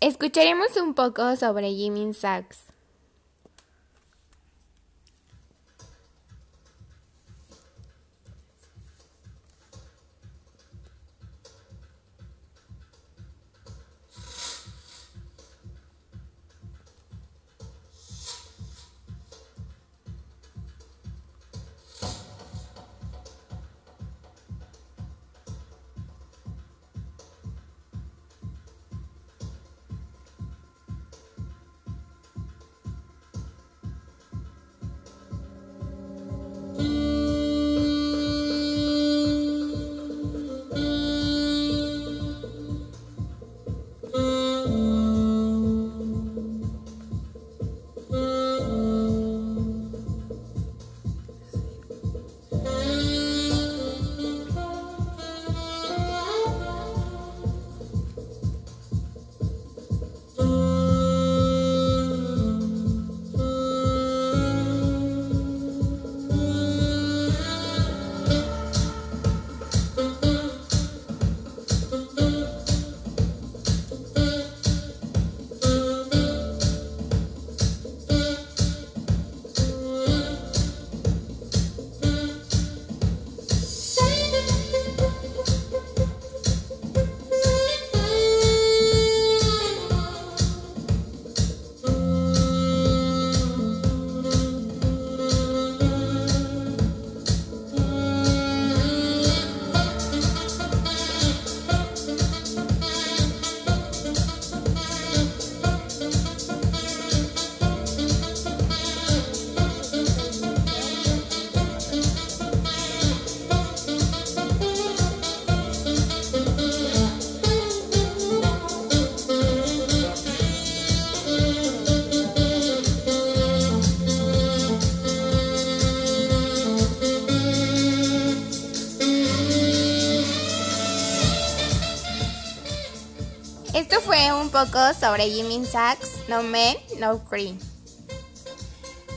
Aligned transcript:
Escucharemos 0.00 0.76
un 0.78 0.94
poco 0.94 1.36
sobre 1.36 1.72
Jimmy 1.74 2.12
Sachs. 2.12 2.71
Sobre 134.70 135.28
Jimmy 135.28 135.64
Sachs, 135.64 136.28
No 136.28 136.40
Man, 136.44 136.76
No 137.00 137.24
Cream. 137.24 137.58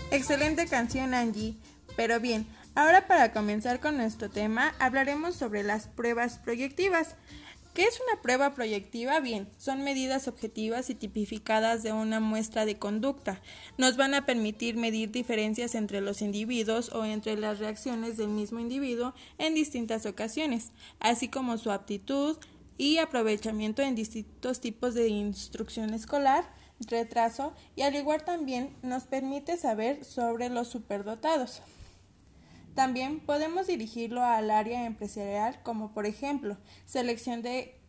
Excelente 0.09 0.65
canción, 0.65 1.13
Angie. 1.13 1.55
Pero 1.95 2.19
bien, 2.19 2.47
ahora 2.73 3.05
para 3.05 3.31
comenzar 3.31 3.79
con 3.79 3.95
nuestro 3.95 4.31
tema, 4.31 4.73
hablaremos 4.79 5.35
sobre 5.35 5.61
las 5.61 5.85
pruebas 5.85 6.39
proyectivas. 6.39 7.15
¿Qué 7.75 7.83
es 7.83 7.99
una 8.07 8.23
prueba 8.23 8.55
proyectiva? 8.55 9.19
Bien, 9.19 9.47
son 9.59 9.83
medidas 9.83 10.27
objetivas 10.27 10.89
y 10.89 10.95
tipificadas 10.95 11.83
de 11.83 11.93
una 11.93 12.19
muestra 12.19 12.65
de 12.65 12.79
conducta. 12.79 13.39
Nos 13.77 13.97
van 13.97 14.15
a 14.15 14.25
permitir 14.25 14.77
medir 14.77 15.11
diferencias 15.11 15.75
entre 15.75 16.01
los 16.01 16.23
individuos 16.23 16.89
o 16.91 17.05
entre 17.05 17.37
las 17.37 17.59
reacciones 17.59 18.17
del 18.17 18.29
mismo 18.29 18.59
individuo 18.59 19.13
en 19.37 19.53
distintas 19.53 20.07
ocasiones, 20.07 20.71
así 20.99 21.27
como 21.27 21.59
su 21.59 21.69
aptitud, 21.69 22.37
y 22.77 22.97
aprovechamiento 22.97 23.81
en 23.81 23.95
distintos 23.95 24.59
tipos 24.59 24.93
de 24.93 25.07
instrucción 25.07 25.93
escolar, 25.93 26.45
retraso 26.79 27.53
y 27.75 27.83
al 27.83 27.95
igual 27.95 28.23
también 28.23 28.75
nos 28.81 29.03
permite 29.03 29.57
saber 29.57 30.03
sobre 30.03 30.49
los 30.49 30.67
superdotados. 30.67 31.61
También 32.73 33.21
podemos 33.21 33.67
dirigirlo 33.67 34.23
al 34.23 34.51
área 34.51 34.85
empresarial 34.85 35.61
como 35.63 35.93
por 35.93 36.05
ejemplo 36.05 36.57
selección 36.85 37.41
de 37.41 37.79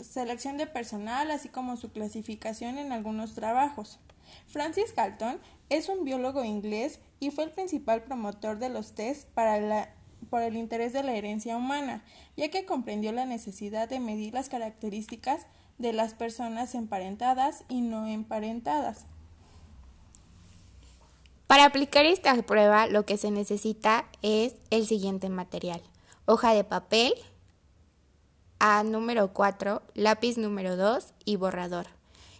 selección 0.00 0.56
de 0.56 0.66
personal, 0.66 1.30
así 1.30 1.48
como 1.48 1.76
su 1.76 1.92
clasificación 1.92 2.78
en 2.78 2.92
algunos 2.92 3.34
trabajos. 3.34 3.98
Francis 4.46 4.94
Galton 4.94 5.40
es 5.68 5.88
un 5.88 6.04
biólogo 6.04 6.44
inglés 6.44 7.00
y 7.20 7.30
fue 7.30 7.44
el 7.44 7.50
principal 7.50 8.02
promotor 8.02 8.58
de 8.58 8.68
los 8.68 8.94
test 8.94 9.28
para 9.30 9.94
por 10.24 10.42
el 10.42 10.56
interés 10.56 10.92
de 10.92 11.02
la 11.02 11.14
herencia 11.14 11.56
humana, 11.56 12.04
ya 12.36 12.50
que 12.50 12.66
comprendió 12.66 13.12
la 13.12 13.26
necesidad 13.26 13.88
de 13.88 14.00
medir 14.00 14.34
las 14.34 14.48
características 14.48 15.46
de 15.78 15.92
las 15.92 16.14
personas 16.14 16.74
emparentadas 16.74 17.64
y 17.68 17.80
no 17.80 18.06
emparentadas. 18.06 19.06
Para 21.46 21.66
aplicar 21.66 22.04
esta 22.04 22.34
prueba 22.42 22.86
lo 22.86 23.04
que 23.06 23.16
se 23.16 23.30
necesita 23.30 24.06
es 24.22 24.54
el 24.70 24.86
siguiente 24.86 25.28
material. 25.28 25.80
Hoja 26.26 26.54
de 26.54 26.64
papel, 26.64 27.14
A 28.58 28.82
número 28.82 29.32
4, 29.32 29.82
lápiz 29.94 30.38
número 30.38 30.76
2 30.76 31.12
y 31.24 31.36
borrador. 31.36 31.86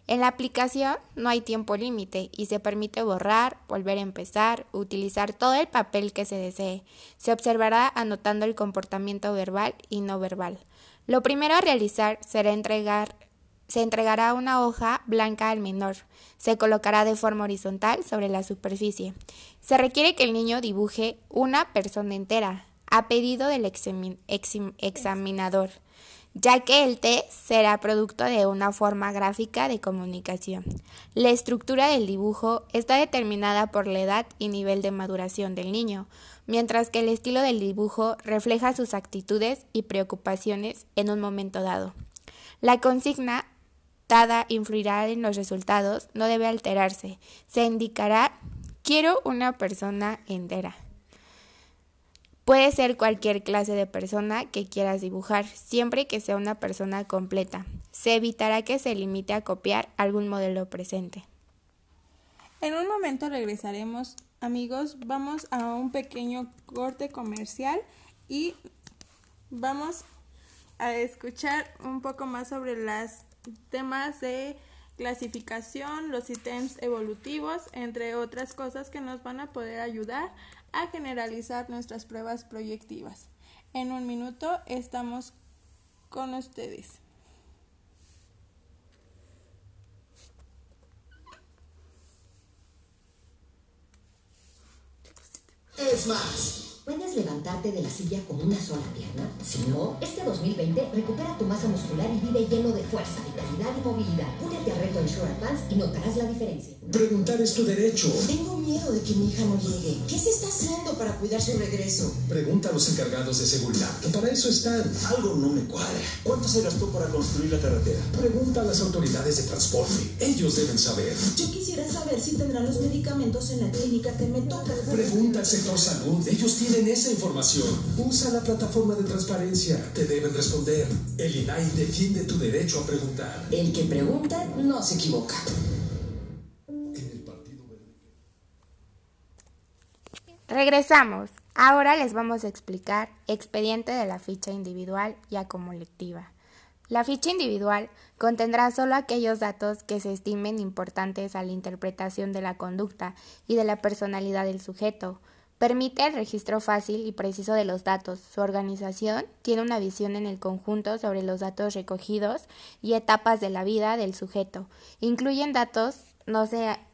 En 0.06 0.20
la 0.20 0.28
aplicación 0.28 0.96
no 1.16 1.30
hay 1.30 1.40
tiempo 1.40 1.76
límite 1.76 2.30
y 2.36 2.46
se 2.46 2.60
permite 2.60 3.02
borrar, 3.02 3.56
volver 3.68 3.96
a 3.98 4.02
empezar, 4.02 4.66
utilizar 4.72 5.32
todo 5.32 5.54
el 5.54 5.66
papel 5.66 6.12
que 6.12 6.26
se 6.26 6.36
desee. 6.36 6.82
Se 7.16 7.32
observará 7.32 7.90
anotando 7.94 8.44
el 8.44 8.54
comportamiento 8.54 9.32
verbal 9.32 9.74
y 9.88 10.02
no 10.02 10.20
verbal. 10.20 10.58
Lo 11.06 11.22
primero 11.22 11.54
a 11.54 11.62
realizar 11.62 12.18
será 12.26 12.52
entregar 12.52 13.16
se 13.66 13.82
entregará 13.82 14.34
una 14.34 14.64
hoja 14.64 15.02
blanca 15.06 15.50
al 15.50 15.58
menor. 15.58 15.96
Se 16.36 16.58
colocará 16.58 17.04
de 17.04 17.16
forma 17.16 17.44
horizontal 17.44 18.04
sobre 18.04 18.28
la 18.28 18.42
superficie. 18.42 19.14
Se 19.60 19.78
requiere 19.78 20.14
que 20.14 20.24
el 20.24 20.34
niño 20.34 20.60
dibuje 20.60 21.18
una 21.30 21.72
persona 21.72 22.14
entera, 22.14 22.66
a 22.90 23.08
pedido 23.08 23.48
del 23.48 23.64
examinador 24.78 25.70
ya 26.34 26.60
que 26.60 26.84
el 26.84 26.98
T 26.98 27.24
será 27.30 27.78
producto 27.78 28.24
de 28.24 28.46
una 28.46 28.72
forma 28.72 29.12
gráfica 29.12 29.68
de 29.68 29.80
comunicación. 29.80 30.64
La 31.14 31.30
estructura 31.30 31.88
del 31.88 32.06
dibujo 32.06 32.64
está 32.72 32.96
determinada 32.96 33.68
por 33.68 33.86
la 33.86 34.00
edad 34.00 34.26
y 34.38 34.48
nivel 34.48 34.82
de 34.82 34.90
maduración 34.90 35.54
del 35.54 35.70
niño, 35.70 36.06
mientras 36.46 36.90
que 36.90 37.00
el 37.00 37.08
estilo 37.08 37.40
del 37.40 37.60
dibujo 37.60 38.16
refleja 38.24 38.74
sus 38.74 38.94
actitudes 38.94 39.66
y 39.72 39.82
preocupaciones 39.82 40.86
en 40.96 41.10
un 41.10 41.20
momento 41.20 41.62
dado. 41.62 41.94
La 42.60 42.80
consigna 42.80 43.46
dada 44.08 44.44
influirá 44.48 45.06
en 45.08 45.22
los 45.22 45.36
resultados, 45.36 46.08
no 46.14 46.26
debe 46.26 46.46
alterarse. 46.46 47.18
Se 47.46 47.64
indicará 47.64 48.38
quiero 48.82 49.20
una 49.24 49.52
persona 49.52 50.20
entera. 50.26 50.76
Puede 52.44 52.70
ser 52.72 52.98
cualquier 52.98 53.42
clase 53.42 53.72
de 53.72 53.86
persona 53.86 54.44
que 54.44 54.66
quieras 54.66 55.00
dibujar, 55.00 55.46
siempre 55.46 56.06
que 56.06 56.20
sea 56.20 56.36
una 56.36 56.54
persona 56.54 57.04
completa. 57.04 57.64
Se 57.90 58.16
evitará 58.16 58.60
que 58.60 58.78
se 58.78 58.94
limite 58.94 59.32
a 59.32 59.40
copiar 59.40 59.88
algún 59.96 60.28
modelo 60.28 60.68
presente. 60.68 61.24
En 62.60 62.74
un 62.74 62.86
momento 62.86 63.30
regresaremos, 63.30 64.16
amigos, 64.42 64.98
vamos 65.06 65.46
a 65.50 65.74
un 65.74 65.90
pequeño 65.90 66.50
corte 66.66 67.08
comercial 67.08 67.80
y 68.28 68.54
vamos 69.48 70.04
a 70.76 70.94
escuchar 70.94 71.64
un 71.82 72.02
poco 72.02 72.26
más 72.26 72.48
sobre 72.48 72.76
los 72.76 73.10
temas 73.70 74.20
de 74.20 74.58
clasificación, 74.98 76.10
los 76.10 76.28
ítems 76.28 76.80
evolutivos, 76.82 77.62
entre 77.72 78.14
otras 78.14 78.52
cosas 78.52 78.90
que 78.90 79.00
nos 79.00 79.22
van 79.22 79.40
a 79.40 79.52
poder 79.52 79.80
ayudar 79.80 80.30
a 80.74 80.88
generalizar 80.88 81.70
nuestras 81.70 82.04
pruebas 82.04 82.44
proyectivas. 82.44 83.28
En 83.72 83.92
un 83.92 84.06
minuto 84.06 84.60
estamos 84.66 85.32
con 86.08 86.34
ustedes. 86.34 87.00
Es 95.76 96.06
más. 96.06 96.73
¿Puedes 96.84 97.16
levantarte 97.16 97.72
de 97.72 97.80
la 97.80 97.88
silla 97.88 98.20
con 98.28 98.38
una 98.42 98.60
sola 98.60 98.82
pierna? 98.92 99.26
Si 99.42 99.70
no, 99.70 99.96
este 100.02 100.22
2020 100.22 100.90
recupera 100.92 101.34
tu 101.38 101.46
masa 101.46 101.66
muscular 101.66 102.06
y 102.12 102.26
vive 102.26 102.46
lleno 102.46 102.76
de 102.76 102.82
fuerza, 102.82 103.24
vitalidad 103.24 103.72
y 103.80 103.88
movilidad. 103.88 104.28
Únete 104.44 104.70
al 104.70 104.80
reto 104.80 105.00
Ensure 105.00 105.32
Advance 105.32 105.64
y 105.70 105.76
notarás 105.76 106.14
la 106.18 106.28
diferencia. 106.28 106.74
Preguntar 106.92 107.40
es 107.40 107.54
tu 107.54 107.64
derecho. 107.64 108.12
Tengo 108.26 108.58
miedo 108.58 108.92
de 108.92 109.00
que 109.00 109.14
mi 109.14 109.30
hija 109.30 109.46
no 109.46 109.58
llegue. 109.62 109.96
¿Qué 110.06 110.18
se 110.18 110.28
está 110.28 110.48
haciendo 110.48 110.92
para 110.98 111.16
cuidar 111.18 111.40
su 111.40 111.56
regreso? 111.56 112.12
Pregunta 112.28 112.68
a 112.68 112.72
los 112.72 112.86
encargados 112.90 113.38
de 113.38 113.46
seguridad, 113.46 113.90
que 114.00 114.08
para 114.08 114.28
eso 114.28 114.50
están. 114.50 114.84
Algo 115.06 115.36
no 115.36 115.48
me 115.48 115.64
cuadra. 115.64 115.88
¿Cuánto 116.22 116.46
se 116.46 116.60
gastó 116.60 116.88
para 116.90 117.08
construir 117.08 117.50
la 117.50 117.60
carretera? 117.60 118.00
Pregunta 118.20 118.60
a 118.60 118.64
las 118.64 118.82
autoridades 118.82 119.38
de 119.38 119.44
transporte. 119.44 120.16
Ellos 120.20 120.56
deben 120.56 120.78
saber. 120.78 121.16
Yo 121.36 121.50
quisiera 121.50 121.90
saber 121.90 122.20
si 122.20 122.36
tendrán 122.36 122.66
los 122.66 122.78
medicamentos 122.78 123.48
en 123.52 123.62
la 123.62 123.72
clínica 123.72 124.14
que 124.18 124.26
me 124.26 124.42
toca. 124.42 124.74
Pregunta 124.92 125.38
al 125.38 125.46
sector 125.46 125.78
salud. 125.78 126.28
Ellos 126.28 126.54
tienen 126.56 126.73
en 126.78 126.88
esa 126.88 127.10
información. 127.10 127.68
Usa 127.98 128.30
la 128.30 128.40
plataforma 128.40 128.94
de 128.94 129.04
transparencia. 129.04 129.78
Te 129.94 130.06
deben 130.06 130.34
responder. 130.34 130.86
El 131.18 131.36
INAI 131.36 131.64
defiende 131.70 132.24
tu 132.24 132.38
derecho 132.38 132.80
a 132.80 132.86
preguntar. 132.86 133.46
El 133.50 133.72
que 133.72 133.84
pregunta 133.84 134.44
no 134.56 134.82
se 134.82 134.96
equivoca. 134.96 135.34
Regresamos. 140.48 141.30
Ahora 141.54 141.96
les 141.96 142.12
vamos 142.12 142.44
a 142.44 142.48
explicar 142.48 143.10
expediente 143.28 143.92
de 143.92 144.06
la 144.06 144.18
ficha 144.18 144.50
individual 144.50 145.16
y 145.30 145.36
colectiva. 145.46 146.32
La 146.88 147.02
ficha 147.02 147.30
individual 147.30 147.88
contendrá 148.18 148.70
solo 148.70 148.94
aquellos 148.94 149.40
datos 149.40 149.82
que 149.84 150.00
se 150.00 150.12
estimen 150.12 150.58
importantes 150.58 151.34
a 151.34 151.42
la 151.42 151.52
interpretación 151.52 152.32
de 152.32 152.42
la 152.42 152.56
conducta 152.56 153.14
y 153.46 153.54
de 153.54 153.64
la 153.64 153.80
personalidad 153.80 154.44
del 154.44 154.60
sujeto, 154.60 155.20
Permite 155.58 156.06
el 156.06 156.14
registro 156.14 156.60
fácil 156.60 157.06
y 157.06 157.12
preciso 157.12 157.54
de 157.54 157.64
los 157.64 157.84
datos. 157.84 158.18
Su 158.18 158.40
organización 158.40 159.24
tiene 159.42 159.62
una 159.62 159.78
visión 159.78 160.16
en 160.16 160.26
el 160.26 160.38
conjunto 160.38 160.98
sobre 160.98 161.22
los 161.22 161.40
datos 161.40 161.74
recogidos 161.74 162.42
y 162.82 162.94
etapas 162.94 163.40
de 163.40 163.50
la 163.50 163.62
vida 163.62 163.96
del 163.96 164.14
sujeto. 164.14 164.66
Incluyen 165.00 165.52
datos, 165.52 166.00
no 166.26 166.48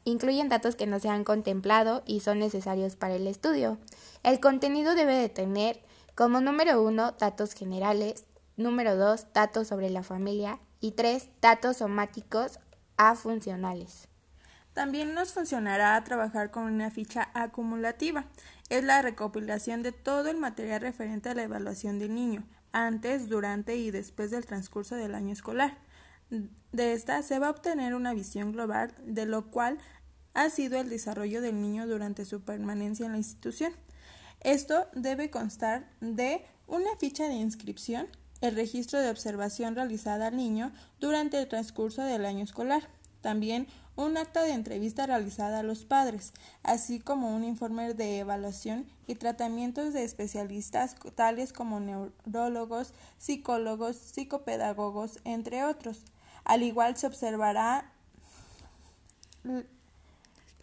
incluyen 0.05 0.49
datos 0.49 0.77
que 0.77 0.87
no 0.87 1.01
se 1.01 1.09
han 1.09 1.25
contemplado 1.25 2.03
y 2.07 2.21
son 2.21 2.39
necesarios 2.39 2.97
para 2.97 3.15
el 3.15 3.27
estudio. 3.27 3.79
El 4.23 4.41
contenido 4.41 4.95
debe 4.95 5.15
de 5.15 5.31
tener 5.31 5.81
como 6.15 6.43
número 6.43 6.83
uno 6.83 7.13
datos 7.13 7.55
generales, 7.55 8.25
número 8.59 8.95
dos 8.95 9.27
datos 9.33 9.69
sobre 9.69 9.89
la 9.89 10.03
familia 10.03 10.59
y 10.81 10.93
tres 10.93 11.29
datos 11.41 11.79
somáticos 11.79 12.59
a 12.99 13.15
funcionales. 13.15 14.07
También 14.75 15.15
nos 15.15 15.33
funcionará 15.33 16.03
trabajar 16.05 16.51
con 16.51 16.65
una 16.65 16.91
ficha 16.91 17.31
acumulativa 17.35 18.27
es 18.71 18.85
la 18.85 19.03
recopilación 19.03 19.83
de 19.83 19.93
todo 19.93 20.31
el 20.31 20.37
material 20.37 20.81
referente 20.81 21.29
a 21.29 21.35
la 21.35 21.43
evaluación 21.43 21.99
del 21.99 22.15
niño, 22.15 22.47
antes, 22.73 23.29
durante 23.29 23.77
y 23.77 23.91
después 23.91 24.31
del 24.31 24.47
transcurso 24.47 24.95
del 24.95 25.15
año 25.15 25.33
escolar. 25.33 25.77
De 26.73 26.93
esta 26.93 27.23
se 27.23 27.41
va 27.41 27.49
a 27.49 27.51
obtener 27.51 27.95
una 27.95 28.15
visión 28.15 28.53
global 28.53 28.95
de 29.05 29.27
lo 29.27 29.51
cual 29.51 29.79
ha 30.35 30.49
sido 30.51 30.79
el 30.81 30.89
desarrollo 30.89 31.43
del 31.43 31.61
niño 31.61 31.89
durante 31.89 32.25
su 32.25 32.43
permanencia 32.43 33.07
en 33.07 33.13
la 33.13 33.19
institución. 33.19 33.73
Esto 34.41 34.87
debe 34.95 35.31
constar 35.31 35.91
de 36.01 36.45
una 36.69 36.95
ficha 36.99 37.27
de 37.27 37.35
inscripción, 37.35 38.07
el 38.41 38.55
registro 38.55 39.01
de 39.01 39.11
observación 39.11 39.75
realizada 39.75 40.29
al 40.29 40.37
niño 40.37 40.73
durante 41.01 41.39
el 41.39 41.49
transcurso 41.49 42.03
del 42.03 42.25
año 42.25 42.45
escolar, 42.45 42.89
también 43.21 43.67
un 43.97 44.17
acta 44.17 44.43
de 44.43 44.53
entrevista 44.53 45.07
realizada 45.07 45.61
a 45.61 45.63
los 45.63 45.85
padres, 45.85 46.33
así 46.63 47.01
como 47.01 47.35
un 47.35 47.45
informe 47.45 47.93
de 47.95 48.19
evaluación 48.19 48.87
y 49.07 49.15
tratamientos 49.17 49.93
de 49.93 50.05
especialistas 50.05 50.97
tales 51.15 51.53
como 51.53 51.81
neurólogos, 51.81 52.93
psicólogos, 53.19 53.97
psicopedagogos, 53.97 55.19
entre 55.25 55.65
otros. 55.65 56.03
Al 56.45 56.63
igual 56.63 56.97
se 56.97 57.07
observará 57.07 57.93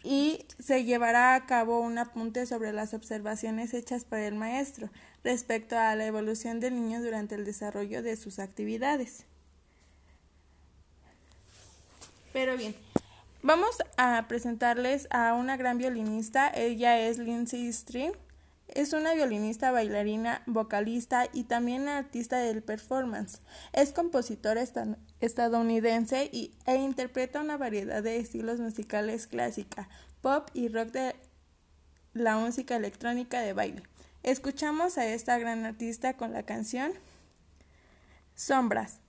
y 0.02 0.44
se 0.58 0.84
llevará 0.84 1.34
a 1.34 1.46
cabo 1.46 1.80
un 1.80 1.98
apunte 1.98 2.46
sobre 2.46 2.72
las 2.72 2.94
observaciones 2.94 3.74
hechas 3.74 4.04
por 4.04 4.18
el 4.18 4.34
maestro 4.34 4.90
respecto 5.24 5.76
a 5.76 5.94
la 5.94 6.06
evolución 6.06 6.60
del 6.60 6.74
niño 6.74 7.02
durante 7.02 7.34
el 7.34 7.44
desarrollo 7.44 8.02
de 8.02 8.16
sus 8.16 8.38
actividades. 8.38 9.27
Pero 12.38 12.56
bien, 12.56 12.76
Vamos 13.42 13.78
a 13.96 14.26
presentarles 14.28 15.08
a 15.10 15.34
una 15.34 15.56
gran 15.56 15.76
violinista. 15.76 16.48
Ella 16.48 16.96
es 17.00 17.18
Lindsay 17.18 17.72
String. 17.72 18.12
Es 18.68 18.92
una 18.92 19.12
violinista, 19.14 19.72
bailarina, 19.72 20.42
vocalista 20.46 21.26
y 21.32 21.44
también 21.44 21.88
artista 21.88 22.38
del 22.38 22.62
performance. 22.62 23.40
Es 23.72 23.90
compositora 23.90 24.62
estadounidense 25.20 26.30
y, 26.32 26.52
e 26.64 26.76
interpreta 26.76 27.40
una 27.40 27.56
variedad 27.56 28.04
de 28.04 28.18
estilos 28.18 28.60
musicales 28.60 29.26
clásica, 29.26 29.88
pop 30.20 30.48
y 30.54 30.68
rock 30.68 30.90
de 30.90 31.16
la 32.12 32.36
música 32.36 32.76
electrónica 32.76 33.40
de 33.40 33.52
baile. 33.52 33.82
Escuchamos 34.22 34.96
a 34.96 35.06
esta 35.06 35.38
gran 35.38 35.66
artista 35.66 36.16
con 36.16 36.32
la 36.32 36.44
canción 36.44 36.92
Sombras. 38.36 39.00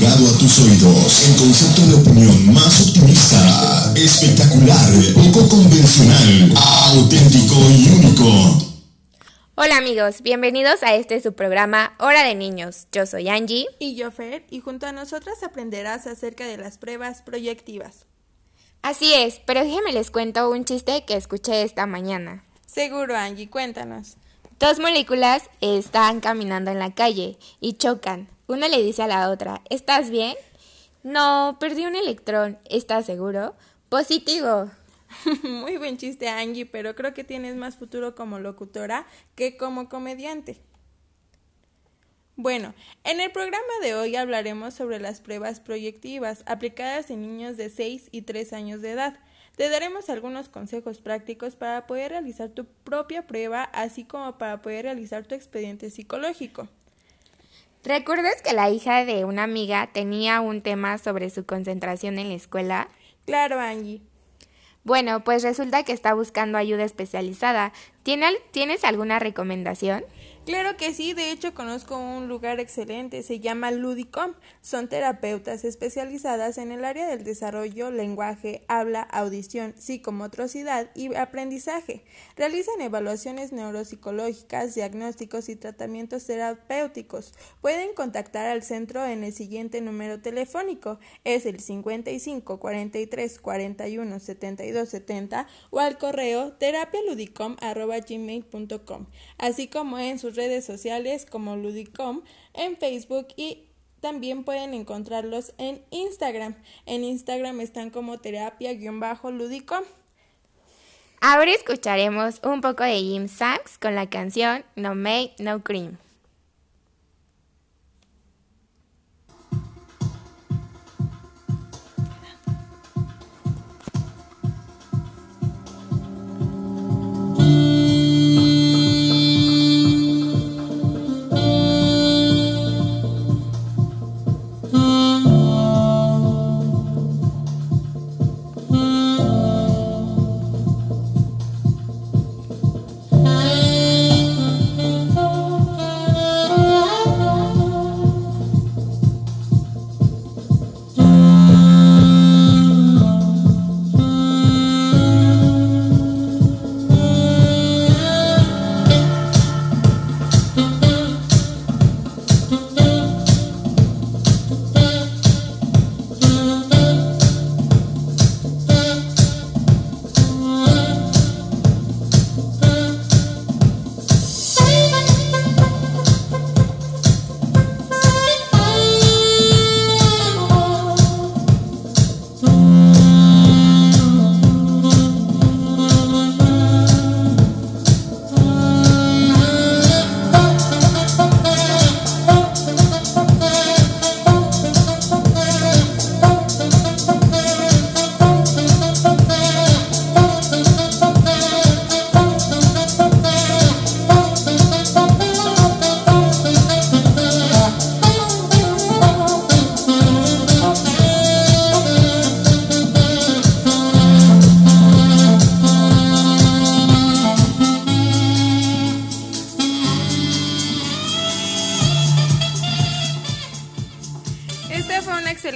Llegado 0.00 0.28
a 0.28 0.38
tus 0.38 0.58
oídos 0.60 1.28
el 1.28 1.36
concepto 1.36 1.82
de 1.86 1.94
opinión 1.94 2.54
más 2.54 2.88
optimista, 2.88 3.92
espectacular, 3.94 4.88
poco 5.12 5.46
convencional, 5.46 6.54
auténtico 6.86 7.54
y 7.68 7.88
único. 7.90 8.80
Hola 9.56 9.76
amigos, 9.76 10.22
bienvenidos 10.22 10.82
a 10.82 10.94
este 10.94 11.20
su 11.20 11.34
programa 11.34 11.92
Hora 11.98 12.24
de 12.24 12.34
Niños. 12.34 12.86
Yo 12.92 13.04
soy 13.04 13.28
Angie. 13.28 13.66
Y 13.78 13.94
yo 13.94 14.10
Fer, 14.10 14.46
y 14.48 14.60
junto 14.60 14.86
a 14.86 14.92
nosotras 14.92 15.42
aprenderás 15.42 16.06
acerca 16.06 16.46
de 16.46 16.56
las 16.56 16.78
pruebas 16.78 17.20
proyectivas. 17.20 18.06
Así 18.80 19.12
es, 19.12 19.42
pero 19.44 19.62
déjenme 19.62 19.92
les 19.92 20.10
cuento 20.10 20.50
un 20.50 20.64
chiste 20.64 21.04
que 21.04 21.14
escuché 21.14 21.62
esta 21.62 21.84
mañana. 21.84 22.42
Seguro 22.64 23.14
Angie, 23.14 23.50
cuéntanos. 23.50 24.16
Dos 24.58 24.78
moléculas 24.78 25.42
están 25.60 26.20
caminando 26.20 26.70
en 26.70 26.78
la 26.78 26.94
calle 26.94 27.38
y 27.60 27.74
chocan. 27.74 28.28
Una 28.50 28.66
le 28.66 28.82
dice 28.82 29.04
a 29.04 29.06
la 29.06 29.30
otra, 29.30 29.62
¿estás 29.70 30.10
bien? 30.10 30.34
No, 31.04 31.56
perdí 31.60 31.86
un 31.86 31.94
electrón. 31.94 32.58
¿Estás 32.68 33.06
seguro? 33.06 33.54
Positivo. 33.88 34.72
Muy 35.44 35.76
buen 35.76 35.98
chiste, 35.98 36.28
Angie, 36.28 36.66
pero 36.66 36.96
creo 36.96 37.14
que 37.14 37.22
tienes 37.22 37.54
más 37.54 37.76
futuro 37.76 38.16
como 38.16 38.40
locutora 38.40 39.06
que 39.36 39.56
como 39.56 39.88
comediante. 39.88 40.60
Bueno, 42.34 42.74
en 43.04 43.20
el 43.20 43.30
programa 43.30 43.72
de 43.82 43.94
hoy 43.94 44.16
hablaremos 44.16 44.74
sobre 44.74 44.98
las 44.98 45.20
pruebas 45.20 45.60
proyectivas 45.60 46.42
aplicadas 46.46 47.08
en 47.10 47.22
niños 47.22 47.56
de 47.56 47.70
6 47.70 48.08
y 48.10 48.22
3 48.22 48.52
años 48.52 48.82
de 48.82 48.90
edad. 48.90 49.20
Te 49.54 49.68
daremos 49.68 50.10
algunos 50.10 50.48
consejos 50.48 51.00
prácticos 51.00 51.54
para 51.54 51.86
poder 51.86 52.10
realizar 52.10 52.48
tu 52.48 52.64
propia 52.64 53.28
prueba, 53.28 53.62
así 53.62 54.02
como 54.02 54.38
para 54.38 54.60
poder 54.60 54.86
realizar 54.86 55.24
tu 55.24 55.36
expediente 55.36 55.88
psicológico. 55.88 56.68
¿Recuerdas 57.82 58.42
que 58.42 58.52
la 58.52 58.68
hija 58.68 59.06
de 59.06 59.24
una 59.24 59.44
amiga 59.44 59.88
tenía 59.92 60.42
un 60.42 60.60
tema 60.60 60.98
sobre 60.98 61.30
su 61.30 61.46
concentración 61.46 62.18
en 62.18 62.28
la 62.28 62.34
escuela? 62.34 62.88
Claro, 63.24 63.58
Angie. 63.58 64.02
Bueno, 64.84 65.24
pues 65.24 65.42
resulta 65.42 65.82
que 65.82 65.92
está 65.92 66.12
buscando 66.12 66.58
ayuda 66.58 66.84
especializada. 66.84 67.72
¿Tienes 68.02 68.84
alguna 68.84 69.18
recomendación? 69.18 70.04
Claro 70.46 70.76
que 70.78 70.94
sí, 70.94 71.12
de 71.12 71.30
hecho 71.30 71.52
conozco 71.52 71.98
un 71.98 72.26
lugar 72.26 72.60
excelente, 72.60 73.22
se 73.22 73.40
llama 73.40 73.70
Ludicom. 73.70 74.32
Son 74.62 74.88
terapeutas 74.88 75.64
especializadas 75.64 76.56
en 76.56 76.72
el 76.72 76.84
área 76.84 77.06
del 77.06 77.24
desarrollo, 77.24 77.90
lenguaje, 77.90 78.64
habla, 78.66 79.02
audición, 79.02 79.74
psicomotricidad 79.76 80.90
y 80.94 81.14
aprendizaje. 81.14 82.04
Realizan 82.36 82.80
evaluaciones 82.80 83.52
neuropsicológicas, 83.52 84.74
diagnósticos 84.74 85.50
y 85.50 85.56
tratamientos 85.56 86.24
terapéuticos. 86.26 87.34
Pueden 87.60 87.92
contactar 87.94 88.46
al 88.46 88.62
centro 88.62 89.04
en 89.04 89.24
el 89.24 89.34
siguiente 89.34 89.82
número 89.82 90.20
telefónico, 90.20 90.98
es 91.24 91.44
el 91.44 91.60
55 91.60 92.58
43 92.58 93.38
41 93.38 94.18
72 94.18 94.88
70 94.88 95.46
o 95.68 95.80
al 95.80 95.98
correo 95.98 96.54
terapialudicom@gmail.com, 97.90 99.06
así 99.38 99.68
como 99.68 99.98
en 99.98 100.18
sus 100.18 100.36
redes 100.36 100.64
sociales 100.64 101.26
como 101.26 101.56
Ludicom 101.56 102.22
en 102.54 102.76
Facebook 102.76 103.28
y 103.36 103.66
también 104.00 104.44
pueden 104.44 104.74
encontrarlos 104.74 105.52
en 105.58 105.82
Instagram. 105.90 106.54
En 106.86 107.04
Instagram 107.04 107.60
están 107.60 107.90
como 107.90 108.18
terapia-ludicom. 108.18 109.84
Ahora 111.20 111.50
escucharemos 111.52 112.40
un 112.42 112.62
poco 112.62 112.82
de 112.82 112.96
Jim 112.96 113.28
Sachs 113.28 113.76
con 113.76 113.94
la 113.94 114.08
canción 114.08 114.64
No 114.74 114.94
Make 114.94 115.34
No 115.38 115.62
Cream. 115.62 115.98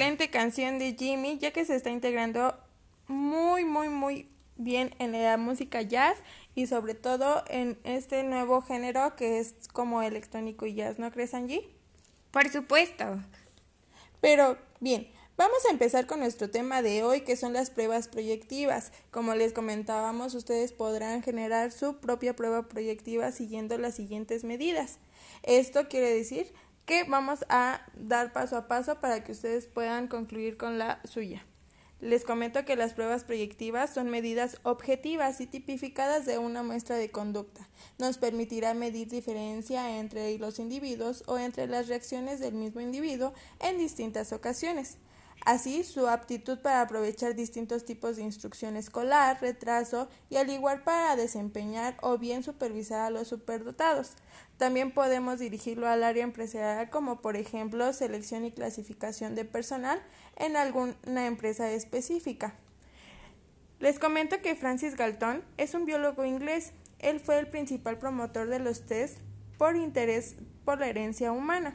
Excelente 0.04 0.28
canción 0.28 0.78
de 0.78 0.94
Jimmy, 0.98 1.38
ya 1.38 1.50
que 1.50 1.64
se 1.64 1.74
está 1.74 1.88
integrando 1.88 2.54
muy, 3.06 3.64
muy, 3.64 3.88
muy 3.88 4.28
bien 4.56 4.94
en 4.98 5.12
la 5.12 5.38
música 5.38 5.80
jazz 5.80 6.18
y 6.54 6.66
sobre 6.66 6.92
todo 6.92 7.42
en 7.48 7.78
este 7.84 8.22
nuevo 8.22 8.60
género 8.60 9.16
que 9.16 9.38
es 9.38 9.54
como 9.72 10.02
electrónico 10.02 10.66
y 10.66 10.74
jazz, 10.74 10.98
¿no 10.98 11.10
crees, 11.10 11.32
Angie? 11.32 11.70
Por 12.32 12.50
supuesto. 12.50 13.18
Pero 14.20 14.58
bien, 14.78 15.08
vamos 15.38 15.64
a 15.66 15.72
empezar 15.72 16.04
con 16.06 16.20
nuestro 16.20 16.50
tema 16.50 16.82
de 16.82 17.02
hoy, 17.02 17.22
que 17.22 17.36
son 17.36 17.54
las 17.54 17.70
pruebas 17.70 18.08
proyectivas. 18.08 18.92
Como 19.10 19.34
les 19.34 19.54
comentábamos, 19.54 20.34
ustedes 20.34 20.72
podrán 20.72 21.22
generar 21.22 21.72
su 21.72 21.96
propia 21.96 22.36
prueba 22.36 22.68
proyectiva 22.68 23.32
siguiendo 23.32 23.78
las 23.78 23.94
siguientes 23.94 24.44
medidas. 24.44 24.98
Esto 25.44 25.88
quiere 25.88 26.14
decir 26.14 26.52
que 26.86 27.04
vamos 27.04 27.44
a 27.48 27.80
dar 27.94 28.32
paso 28.32 28.56
a 28.56 28.68
paso 28.68 29.00
para 29.00 29.24
que 29.24 29.32
ustedes 29.32 29.66
puedan 29.66 30.08
concluir 30.08 30.56
con 30.56 30.78
la 30.78 31.00
suya. 31.04 31.44
Les 32.00 32.24
comento 32.24 32.66
que 32.66 32.76
las 32.76 32.92
pruebas 32.92 33.24
proyectivas 33.24 33.94
son 33.94 34.10
medidas 34.10 34.58
objetivas 34.62 35.40
y 35.40 35.46
tipificadas 35.46 36.26
de 36.26 36.36
una 36.36 36.62
muestra 36.62 36.96
de 36.96 37.10
conducta. 37.10 37.66
Nos 37.98 38.18
permitirá 38.18 38.74
medir 38.74 39.08
diferencia 39.08 39.98
entre 39.98 40.36
los 40.38 40.58
individuos 40.58 41.24
o 41.26 41.38
entre 41.38 41.66
las 41.66 41.88
reacciones 41.88 42.40
del 42.40 42.54
mismo 42.54 42.82
individuo 42.82 43.32
en 43.60 43.78
distintas 43.78 44.34
ocasiones. 44.34 44.98
Así, 45.44 45.84
su 45.84 46.08
aptitud 46.08 46.58
para 46.58 46.80
aprovechar 46.80 47.34
distintos 47.34 47.84
tipos 47.84 48.16
de 48.16 48.22
instrucción 48.22 48.76
escolar, 48.76 49.38
retraso 49.42 50.08
y 50.30 50.36
al 50.36 50.48
igual 50.48 50.82
para 50.84 51.16
desempeñar 51.16 51.96
o 52.00 52.16
bien 52.16 52.42
supervisar 52.42 53.00
a 53.00 53.10
los 53.10 53.28
superdotados. 53.28 54.12
También 54.58 54.92
podemos 54.92 55.40
dirigirlo 55.40 55.88
al 55.88 56.04
área 56.04 56.22
empresarial 56.22 56.88
como 56.88 57.20
por 57.20 57.36
ejemplo 57.36 57.92
selección 57.92 58.44
y 58.44 58.52
clasificación 58.52 59.34
de 59.34 59.44
personal 59.44 60.00
en 60.36 60.56
alguna 60.56 61.26
empresa 61.26 61.70
específica. 61.70 62.54
Les 63.80 63.98
comento 63.98 64.40
que 64.40 64.54
Francis 64.54 64.96
Galton 64.96 65.42
es 65.56 65.74
un 65.74 65.84
biólogo 65.84 66.24
inglés. 66.24 66.72
Él 67.00 67.20
fue 67.20 67.38
el 67.38 67.48
principal 67.48 67.98
promotor 67.98 68.48
de 68.48 68.60
los 68.60 68.86
test 68.86 69.18
por 69.58 69.76
interés 69.76 70.36
por 70.64 70.78
la 70.78 70.86
herencia 70.88 71.32
humana. 71.32 71.74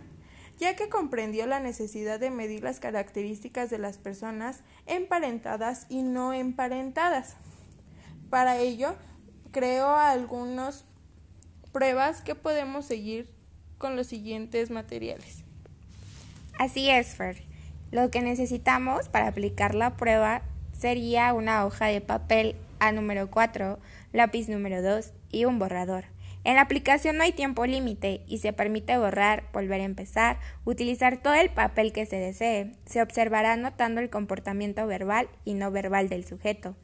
ya 0.58 0.76
que 0.76 0.90
comprendió 0.90 1.48
la 1.48 1.62
necesidad 1.62 2.20
de 2.20 2.32
medir 2.32 2.64
las 2.64 2.82
características 2.82 3.70
de 3.70 3.78
las 3.78 3.98
personas 3.98 4.60
emparentadas 4.88 5.86
y 5.88 6.02
no 6.02 6.34
emparentadas. 6.34 7.38
Para 8.30 8.58
ello, 8.58 8.96
creó 9.52 9.96
algunas 9.96 10.84
pruebas 11.72 12.22
que 12.22 12.36
podemos 12.36 12.86
seguir 12.86 13.28
con 13.78 13.96
los 13.96 14.08
siguientes 14.08 14.70
materiales. 14.70 15.44
Así 16.60 16.90
es, 16.90 17.16
Fer. 17.16 17.44
Lo 17.92 18.12
que 18.12 18.22
necesitamos 18.22 19.10
para 19.10 19.28
aplicar 19.28 19.74
la 19.74 19.96
prueba 19.96 20.44
sería 20.78 21.34
una 21.34 21.66
hoja 21.66 21.88
de 21.88 22.02
papel 22.02 22.56
A 22.80 22.92
número 22.92 23.30
4, 23.30 23.80
lápiz 24.14 24.48
número 24.48 24.82
2 24.82 25.12
y 25.32 25.46
un 25.46 25.60
borrador. 25.60 26.06
En 26.46 26.56
la 26.56 26.62
aplicación 26.62 27.18
no 27.18 27.24
hay 27.24 27.34
tiempo 27.34 27.66
límite 27.66 28.22
y 28.26 28.38
se 28.38 28.54
permite 28.54 28.98
borrar, 28.98 29.44
volver 29.52 29.82
a 29.82 29.86
empezar, 29.86 30.40
utilizar 30.64 31.22
todo 31.22 31.34
el 31.34 31.50
papel 31.50 31.92
que 31.92 32.06
se 32.06 32.16
desee. 32.16 32.72
Se 32.86 33.02
observará 33.02 33.58
notando 33.58 34.00
el 34.00 34.10
comportamiento 34.10 34.88
verbal 34.88 35.28
y 35.44 35.54
no 35.54 35.70
verbal 35.70 36.08
del 36.08 36.26
sujeto. 36.26 36.76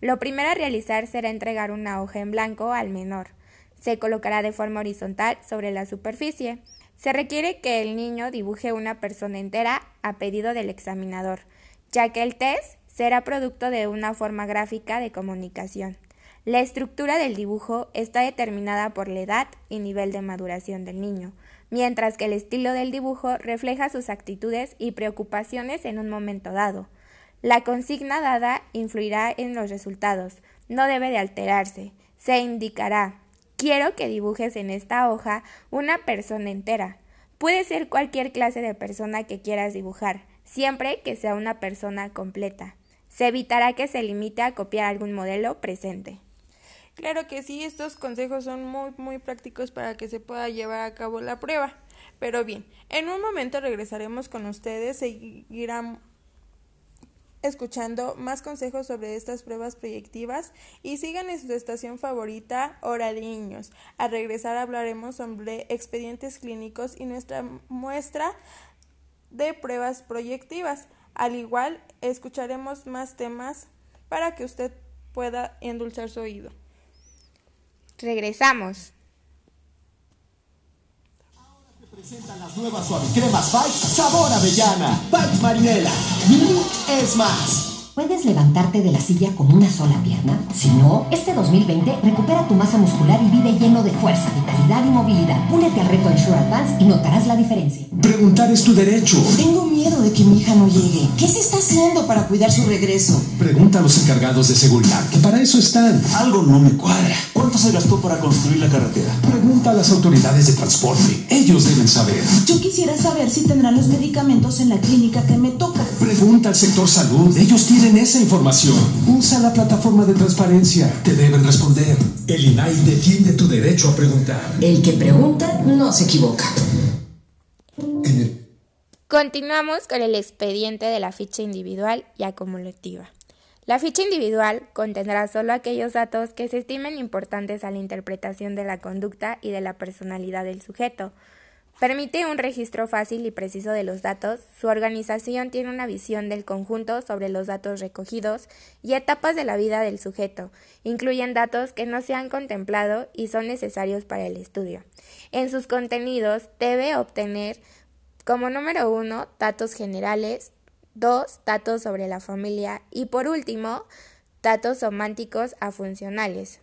Lo 0.00 0.18
primero 0.18 0.50
a 0.50 0.54
realizar 0.54 1.06
será 1.06 1.30
entregar 1.30 1.70
una 1.70 2.02
hoja 2.02 2.20
en 2.20 2.32
blanco 2.32 2.72
al 2.72 2.90
menor. 2.90 3.28
Se 3.84 3.98
colocará 3.98 4.40
de 4.40 4.52
forma 4.52 4.80
horizontal 4.80 5.36
sobre 5.46 5.70
la 5.70 5.84
superficie. 5.84 6.56
Se 6.96 7.12
requiere 7.12 7.60
que 7.60 7.82
el 7.82 7.96
niño 7.96 8.30
dibuje 8.30 8.72
una 8.72 8.98
persona 8.98 9.38
entera 9.38 9.82
a 10.00 10.16
pedido 10.16 10.54
del 10.54 10.70
examinador, 10.70 11.40
ya 11.92 12.08
que 12.08 12.22
el 12.22 12.36
test 12.36 12.78
será 12.86 13.24
producto 13.24 13.68
de 13.68 13.86
una 13.86 14.14
forma 14.14 14.46
gráfica 14.46 15.00
de 15.00 15.12
comunicación. 15.12 15.98
La 16.46 16.60
estructura 16.60 17.18
del 17.18 17.34
dibujo 17.34 17.90
está 17.92 18.22
determinada 18.22 18.94
por 18.94 19.08
la 19.08 19.20
edad 19.20 19.48
y 19.68 19.80
nivel 19.80 20.12
de 20.12 20.22
maduración 20.22 20.86
del 20.86 21.02
niño, 21.02 21.34
mientras 21.68 22.16
que 22.16 22.24
el 22.24 22.32
estilo 22.32 22.72
del 22.72 22.90
dibujo 22.90 23.36
refleja 23.36 23.90
sus 23.90 24.08
actitudes 24.08 24.76
y 24.78 24.92
preocupaciones 24.92 25.84
en 25.84 25.98
un 25.98 26.08
momento 26.08 26.52
dado. 26.52 26.88
La 27.42 27.64
consigna 27.64 28.22
dada 28.22 28.62
influirá 28.72 29.30
en 29.36 29.54
los 29.54 29.68
resultados, 29.68 30.38
no 30.70 30.86
debe 30.86 31.10
de 31.10 31.18
alterarse. 31.18 31.92
Se 32.16 32.38
indicará 32.38 33.20
Quiero 33.56 33.94
que 33.94 34.08
dibujes 34.08 34.56
en 34.56 34.70
esta 34.70 35.10
hoja 35.10 35.44
una 35.70 35.98
persona 35.98 36.50
entera. 36.50 36.98
Puede 37.38 37.64
ser 37.64 37.88
cualquier 37.88 38.32
clase 38.32 38.60
de 38.60 38.74
persona 38.74 39.24
que 39.24 39.40
quieras 39.42 39.72
dibujar, 39.74 40.24
siempre 40.44 41.00
que 41.02 41.16
sea 41.16 41.34
una 41.34 41.60
persona 41.60 42.12
completa. 42.12 42.76
Se 43.08 43.28
evitará 43.28 43.74
que 43.74 43.86
se 43.86 44.02
limite 44.02 44.42
a 44.42 44.54
copiar 44.54 44.86
algún 44.86 45.12
modelo 45.12 45.60
presente. 45.60 46.18
Claro 46.94 47.26
que 47.26 47.42
sí, 47.42 47.64
estos 47.64 47.96
consejos 47.96 48.44
son 48.44 48.64
muy 48.64 48.92
muy 48.96 49.18
prácticos 49.18 49.70
para 49.70 49.96
que 49.96 50.08
se 50.08 50.20
pueda 50.20 50.48
llevar 50.48 50.80
a 50.80 50.94
cabo 50.94 51.20
la 51.20 51.40
prueba. 51.40 51.74
Pero 52.18 52.44
bien, 52.44 52.64
en 52.88 53.08
un 53.08 53.20
momento 53.20 53.60
regresaremos 53.60 54.28
con 54.28 54.46
ustedes, 54.46 54.98
seguirán 54.98 56.00
escuchando 57.44 58.14
más 58.16 58.40
consejos 58.40 58.86
sobre 58.86 59.16
estas 59.16 59.42
pruebas 59.42 59.76
proyectivas 59.76 60.52
y 60.82 60.96
sigan 60.96 61.28
en 61.28 61.38
su 61.38 61.52
estación 61.52 61.98
favorita 61.98 62.78
Hora 62.80 63.12
de 63.12 63.20
Niños. 63.20 63.70
Al 63.98 64.10
regresar 64.10 64.56
hablaremos 64.56 65.16
sobre 65.16 65.66
expedientes 65.68 66.38
clínicos 66.38 66.98
y 66.98 67.04
nuestra 67.04 67.42
muestra 67.68 68.32
de 69.30 69.52
pruebas 69.52 70.02
proyectivas. 70.02 70.88
Al 71.14 71.36
igual, 71.36 71.84
escucharemos 72.00 72.86
más 72.86 73.16
temas 73.16 73.66
para 74.08 74.34
que 74.34 74.44
usted 74.44 74.72
pueda 75.12 75.58
endulzar 75.60 76.08
su 76.08 76.20
oído. 76.20 76.50
Regresamos. 77.98 78.93
Presentan 81.94 82.40
las 82.40 82.56
nuevas 82.56 82.88
suavicremas 82.88 83.50
Fight 83.50 83.72
sabor 83.72 84.32
avellana. 84.32 85.00
Fight 85.12 85.40
Marinela. 85.40 85.92
Es 86.88 87.14
más. 87.14 87.73
¿Puedes 87.94 88.24
levantarte 88.24 88.82
de 88.82 88.90
la 88.90 89.00
silla 89.00 89.30
con 89.36 89.54
una 89.54 89.70
sola 89.70 89.94
pierna? 90.02 90.36
Si 90.52 90.66
no, 90.66 91.06
este 91.12 91.32
2020 91.32 92.00
recupera 92.02 92.48
tu 92.48 92.54
masa 92.54 92.76
muscular 92.76 93.20
y 93.22 93.30
vive 93.30 93.56
lleno 93.56 93.84
de 93.84 93.92
fuerza, 93.92 94.24
vitalidad 94.34 94.84
y 94.84 94.90
movilidad. 94.90 95.38
Únete 95.52 95.80
al 95.80 95.86
reto 95.86 96.10
Ensure 96.10 96.36
Advance 96.36 96.74
y 96.80 96.86
notarás 96.86 97.28
la 97.28 97.36
diferencia. 97.36 97.86
Preguntar 98.02 98.50
es 98.50 98.64
tu 98.64 98.74
derecho. 98.74 99.22
Tengo 99.36 99.66
miedo 99.66 100.02
de 100.02 100.12
que 100.12 100.24
mi 100.24 100.40
hija 100.40 100.56
no 100.56 100.66
llegue. 100.66 101.08
¿Qué 101.16 101.28
se 101.28 101.38
está 101.38 101.58
haciendo 101.58 102.04
para 102.08 102.26
cuidar 102.26 102.50
su 102.50 102.64
regreso? 102.64 103.22
Pregunta 103.38 103.78
a 103.78 103.82
los 103.82 103.96
encargados 104.02 104.48
de 104.48 104.56
seguridad, 104.56 105.08
que 105.10 105.18
para 105.18 105.40
eso 105.40 105.60
están. 105.60 106.02
Algo 106.16 106.42
no 106.42 106.58
me 106.58 106.70
cuadra. 106.70 107.14
¿Cuánto 107.32 107.58
se 107.58 107.70
gastó 107.70 108.00
para 108.00 108.18
construir 108.18 108.58
la 108.58 108.68
carretera? 108.68 109.14
Pregunta 109.22 109.70
a 109.70 109.74
las 109.74 109.92
autoridades 109.92 110.48
de 110.48 110.54
transporte. 110.54 111.26
Ellos 111.30 111.64
deben 111.66 111.86
saber. 111.86 112.24
Yo 112.46 112.60
quisiera 112.60 112.96
saber 112.96 113.30
si 113.30 113.42
tendrán 113.42 113.76
los 113.76 113.86
medicamentos 113.86 114.58
en 114.58 114.70
la 114.70 114.80
clínica 114.80 115.22
que 115.22 115.38
me 115.38 115.52
toca. 115.52 115.84
Pregunta 116.00 116.48
al 116.48 116.56
sector 116.56 116.88
salud. 116.88 117.36
Ellos 117.36 117.66
tienen 117.66 117.83
esa 117.92 118.18
información. 118.18 118.76
Usa 119.06 119.40
la 119.40 119.52
plataforma 119.52 120.06
de 120.06 120.14
transparencia. 120.14 120.90
Te 121.02 121.12
deben 121.14 121.44
responder. 121.44 121.96
El 122.26 122.44
INAI 122.44 122.74
defiende 122.76 123.34
tu 123.34 123.46
derecho 123.46 123.90
a 123.90 123.96
preguntar. 123.96 124.40
El 124.60 124.80
que 124.82 124.92
pregunta 124.94 125.60
no 125.66 125.92
se 125.92 126.04
equivoca. 126.04 126.44
En 127.76 128.20
el 128.20 128.46
Continuamos 129.06 129.86
con 129.86 130.00
el 130.00 130.14
expediente 130.14 130.86
de 130.86 130.98
la 130.98 131.12
ficha 131.12 131.42
individual 131.42 132.06
y 132.16 132.24
acumulativa. 132.24 133.12
La 133.66 133.78
ficha 133.78 134.02
individual 134.02 134.62
contendrá 134.72 135.28
solo 135.28 135.52
aquellos 135.52 135.92
datos 135.92 136.30
que 136.32 136.48
se 136.48 136.58
estimen 136.58 136.98
importantes 136.98 137.64
a 137.64 137.70
la 137.70 137.78
interpretación 137.78 138.54
de 138.54 138.64
la 138.64 138.78
conducta 138.78 139.38
y 139.42 139.50
de 139.50 139.60
la 139.60 139.74
personalidad 139.74 140.44
del 140.44 140.62
sujeto. 140.62 141.12
Permite 141.80 142.24
un 142.24 142.38
registro 142.38 142.86
fácil 142.86 143.26
y 143.26 143.32
preciso 143.32 143.72
de 143.72 143.82
los 143.82 144.00
datos. 144.00 144.40
Su 144.60 144.68
organización 144.68 145.50
tiene 145.50 145.70
una 145.70 145.86
visión 145.86 146.28
del 146.28 146.44
conjunto 146.44 147.02
sobre 147.02 147.28
los 147.28 147.48
datos 147.48 147.80
recogidos 147.80 148.48
y 148.82 148.94
etapas 148.94 149.34
de 149.34 149.44
la 149.44 149.56
vida 149.56 149.80
del 149.80 149.98
sujeto. 149.98 150.52
Incluyen 150.84 151.34
datos 151.34 151.72
que 151.72 151.84
no 151.84 152.00
se 152.00 152.14
han 152.14 152.28
contemplado 152.28 153.08
y 153.12 153.26
son 153.26 153.48
necesarios 153.48 154.04
para 154.04 154.24
el 154.26 154.36
estudio. 154.36 154.84
En 155.32 155.50
sus 155.50 155.66
contenidos 155.66 156.48
debe 156.60 156.96
obtener 156.96 157.58
como 158.24 158.50
número 158.50 158.88
uno, 158.90 159.26
datos 159.40 159.74
generales, 159.74 160.52
dos, 160.94 161.40
datos 161.44 161.82
sobre 161.82 162.06
la 162.06 162.20
familia 162.20 162.82
y 162.92 163.06
por 163.06 163.26
último, 163.26 163.84
datos 164.42 164.78
semánticos 164.78 165.56
a 165.58 165.72
funcionales. 165.72 166.60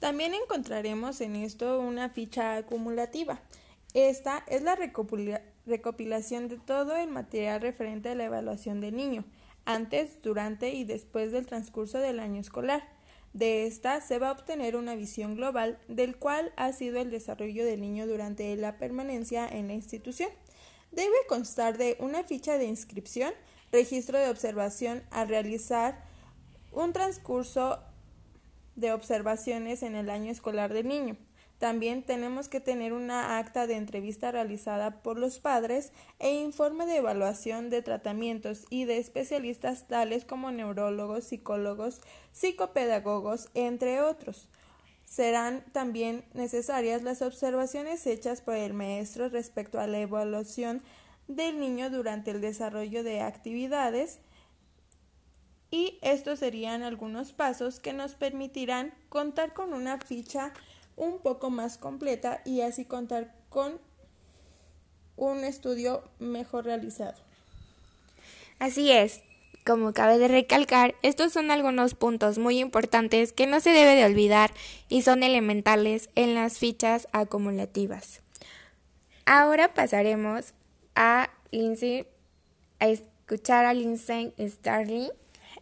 También 0.00 0.32
encontraremos 0.32 1.20
en 1.20 1.36
esto 1.36 1.78
una 1.78 2.08
ficha 2.08 2.56
acumulativa. 2.56 3.40
Esta 4.06 4.44
es 4.46 4.62
la 4.62 4.76
recopila- 4.76 5.42
recopilación 5.66 6.46
de 6.46 6.56
todo 6.58 6.94
el 6.94 7.10
material 7.10 7.60
referente 7.60 8.08
a 8.10 8.14
la 8.14 8.26
evaluación 8.26 8.80
del 8.80 8.94
niño, 8.94 9.24
antes, 9.64 10.22
durante 10.22 10.70
y 10.70 10.84
después 10.84 11.32
del 11.32 11.46
transcurso 11.46 11.98
del 11.98 12.20
año 12.20 12.40
escolar. 12.40 12.88
De 13.32 13.66
esta 13.66 14.00
se 14.00 14.20
va 14.20 14.28
a 14.28 14.32
obtener 14.32 14.76
una 14.76 14.94
visión 14.94 15.34
global 15.34 15.80
del 15.88 16.16
cual 16.16 16.52
ha 16.54 16.72
sido 16.72 17.00
el 17.00 17.10
desarrollo 17.10 17.64
del 17.64 17.80
niño 17.80 18.06
durante 18.06 18.54
la 18.54 18.78
permanencia 18.78 19.48
en 19.48 19.66
la 19.66 19.74
institución. 19.74 20.30
Debe 20.92 21.16
constar 21.28 21.76
de 21.76 21.96
una 21.98 22.22
ficha 22.22 22.56
de 22.56 22.66
inscripción, 22.66 23.34
registro 23.72 24.16
de 24.16 24.30
observación 24.30 25.02
al 25.10 25.28
realizar 25.28 26.04
un 26.70 26.92
transcurso 26.92 27.80
de 28.76 28.92
observaciones 28.92 29.82
en 29.82 29.96
el 29.96 30.08
año 30.08 30.30
escolar 30.30 30.72
del 30.72 30.86
niño. 30.86 31.16
También 31.58 32.04
tenemos 32.04 32.48
que 32.48 32.60
tener 32.60 32.92
una 32.92 33.38
acta 33.38 33.66
de 33.66 33.74
entrevista 33.74 34.30
realizada 34.30 35.02
por 35.02 35.18
los 35.18 35.40
padres 35.40 35.92
e 36.20 36.34
informe 36.34 36.86
de 36.86 36.98
evaluación 36.98 37.68
de 37.68 37.82
tratamientos 37.82 38.64
y 38.70 38.84
de 38.84 38.98
especialistas 38.98 39.88
tales 39.88 40.24
como 40.24 40.52
neurólogos, 40.52 41.24
psicólogos, 41.24 42.00
psicopedagogos, 42.32 43.48
entre 43.54 44.00
otros. 44.00 44.48
Serán 45.04 45.64
también 45.72 46.24
necesarias 46.32 47.02
las 47.02 47.22
observaciones 47.22 48.06
hechas 48.06 48.40
por 48.40 48.54
el 48.54 48.72
maestro 48.72 49.28
respecto 49.28 49.80
a 49.80 49.88
la 49.88 49.98
evaluación 49.98 50.82
del 51.26 51.58
niño 51.58 51.90
durante 51.90 52.30
el 52.30 52.40
desarrollo 52.40 53.02
de 53.02 53.20
actividades 53.20 54.20
y 55.70 55.98
estos 56.02 56.38
serían 56.38 56.82
algunos 56.82 57.32
pasos 57.32 57.80
que 57.80 57.92
nos 57.92 58.14
permitirán 58.14 58.94
contar 59.08 59.52
con 59.52 59.74
una 59.74 59.98
ficha 59.98 60.52
un 60.98 61.20
poco 61.20 61.48
más 61.48 61.78
completa 61.78 62.42
y 62.44 62.60
así 62.60 62.84
contar 62.84 63.34
con 63.48 63.80
un 65.16 65.44
estudio 65.44 66.02
mejor 66.18 66.64
realizado. 66.66 67.14
Así 68.58 68.92
es. 68.92 69.22
Como 69.64 69.92
cabe 69.92 70.18
de 70.18 70.28
recalcar, 70.28 70.94
estos 71.02 71.32
son 71.32 71.50
algunos 71.50 71.94
puntos 71.94 72.38
muy 72.38 72.58
importantes 72.58 73.32
que 73.32 73.46
no 73.46 73.60
se 73.60 73.70
debe 73.70 73.94
de 73.94 74.04
olvidar 74.04 74.50
y 74.88 75.02
son 75.02 75.22
elementales 75.22 76.08
en 76.14 76.34
las 76.34 76.58
fichas 76.58 77.06
acumulativas. 77.12 78.22
Ahora 79.26 79.74
pasaremos 79.74 80.54
a 80.94 81.28
Lindsay, 81.50 82.06
a 82.78 82.88
escuchar 82.88 83.66
a 83.66 83.74
Lindsay 83.74 84.32
Starling. 84.38 85.10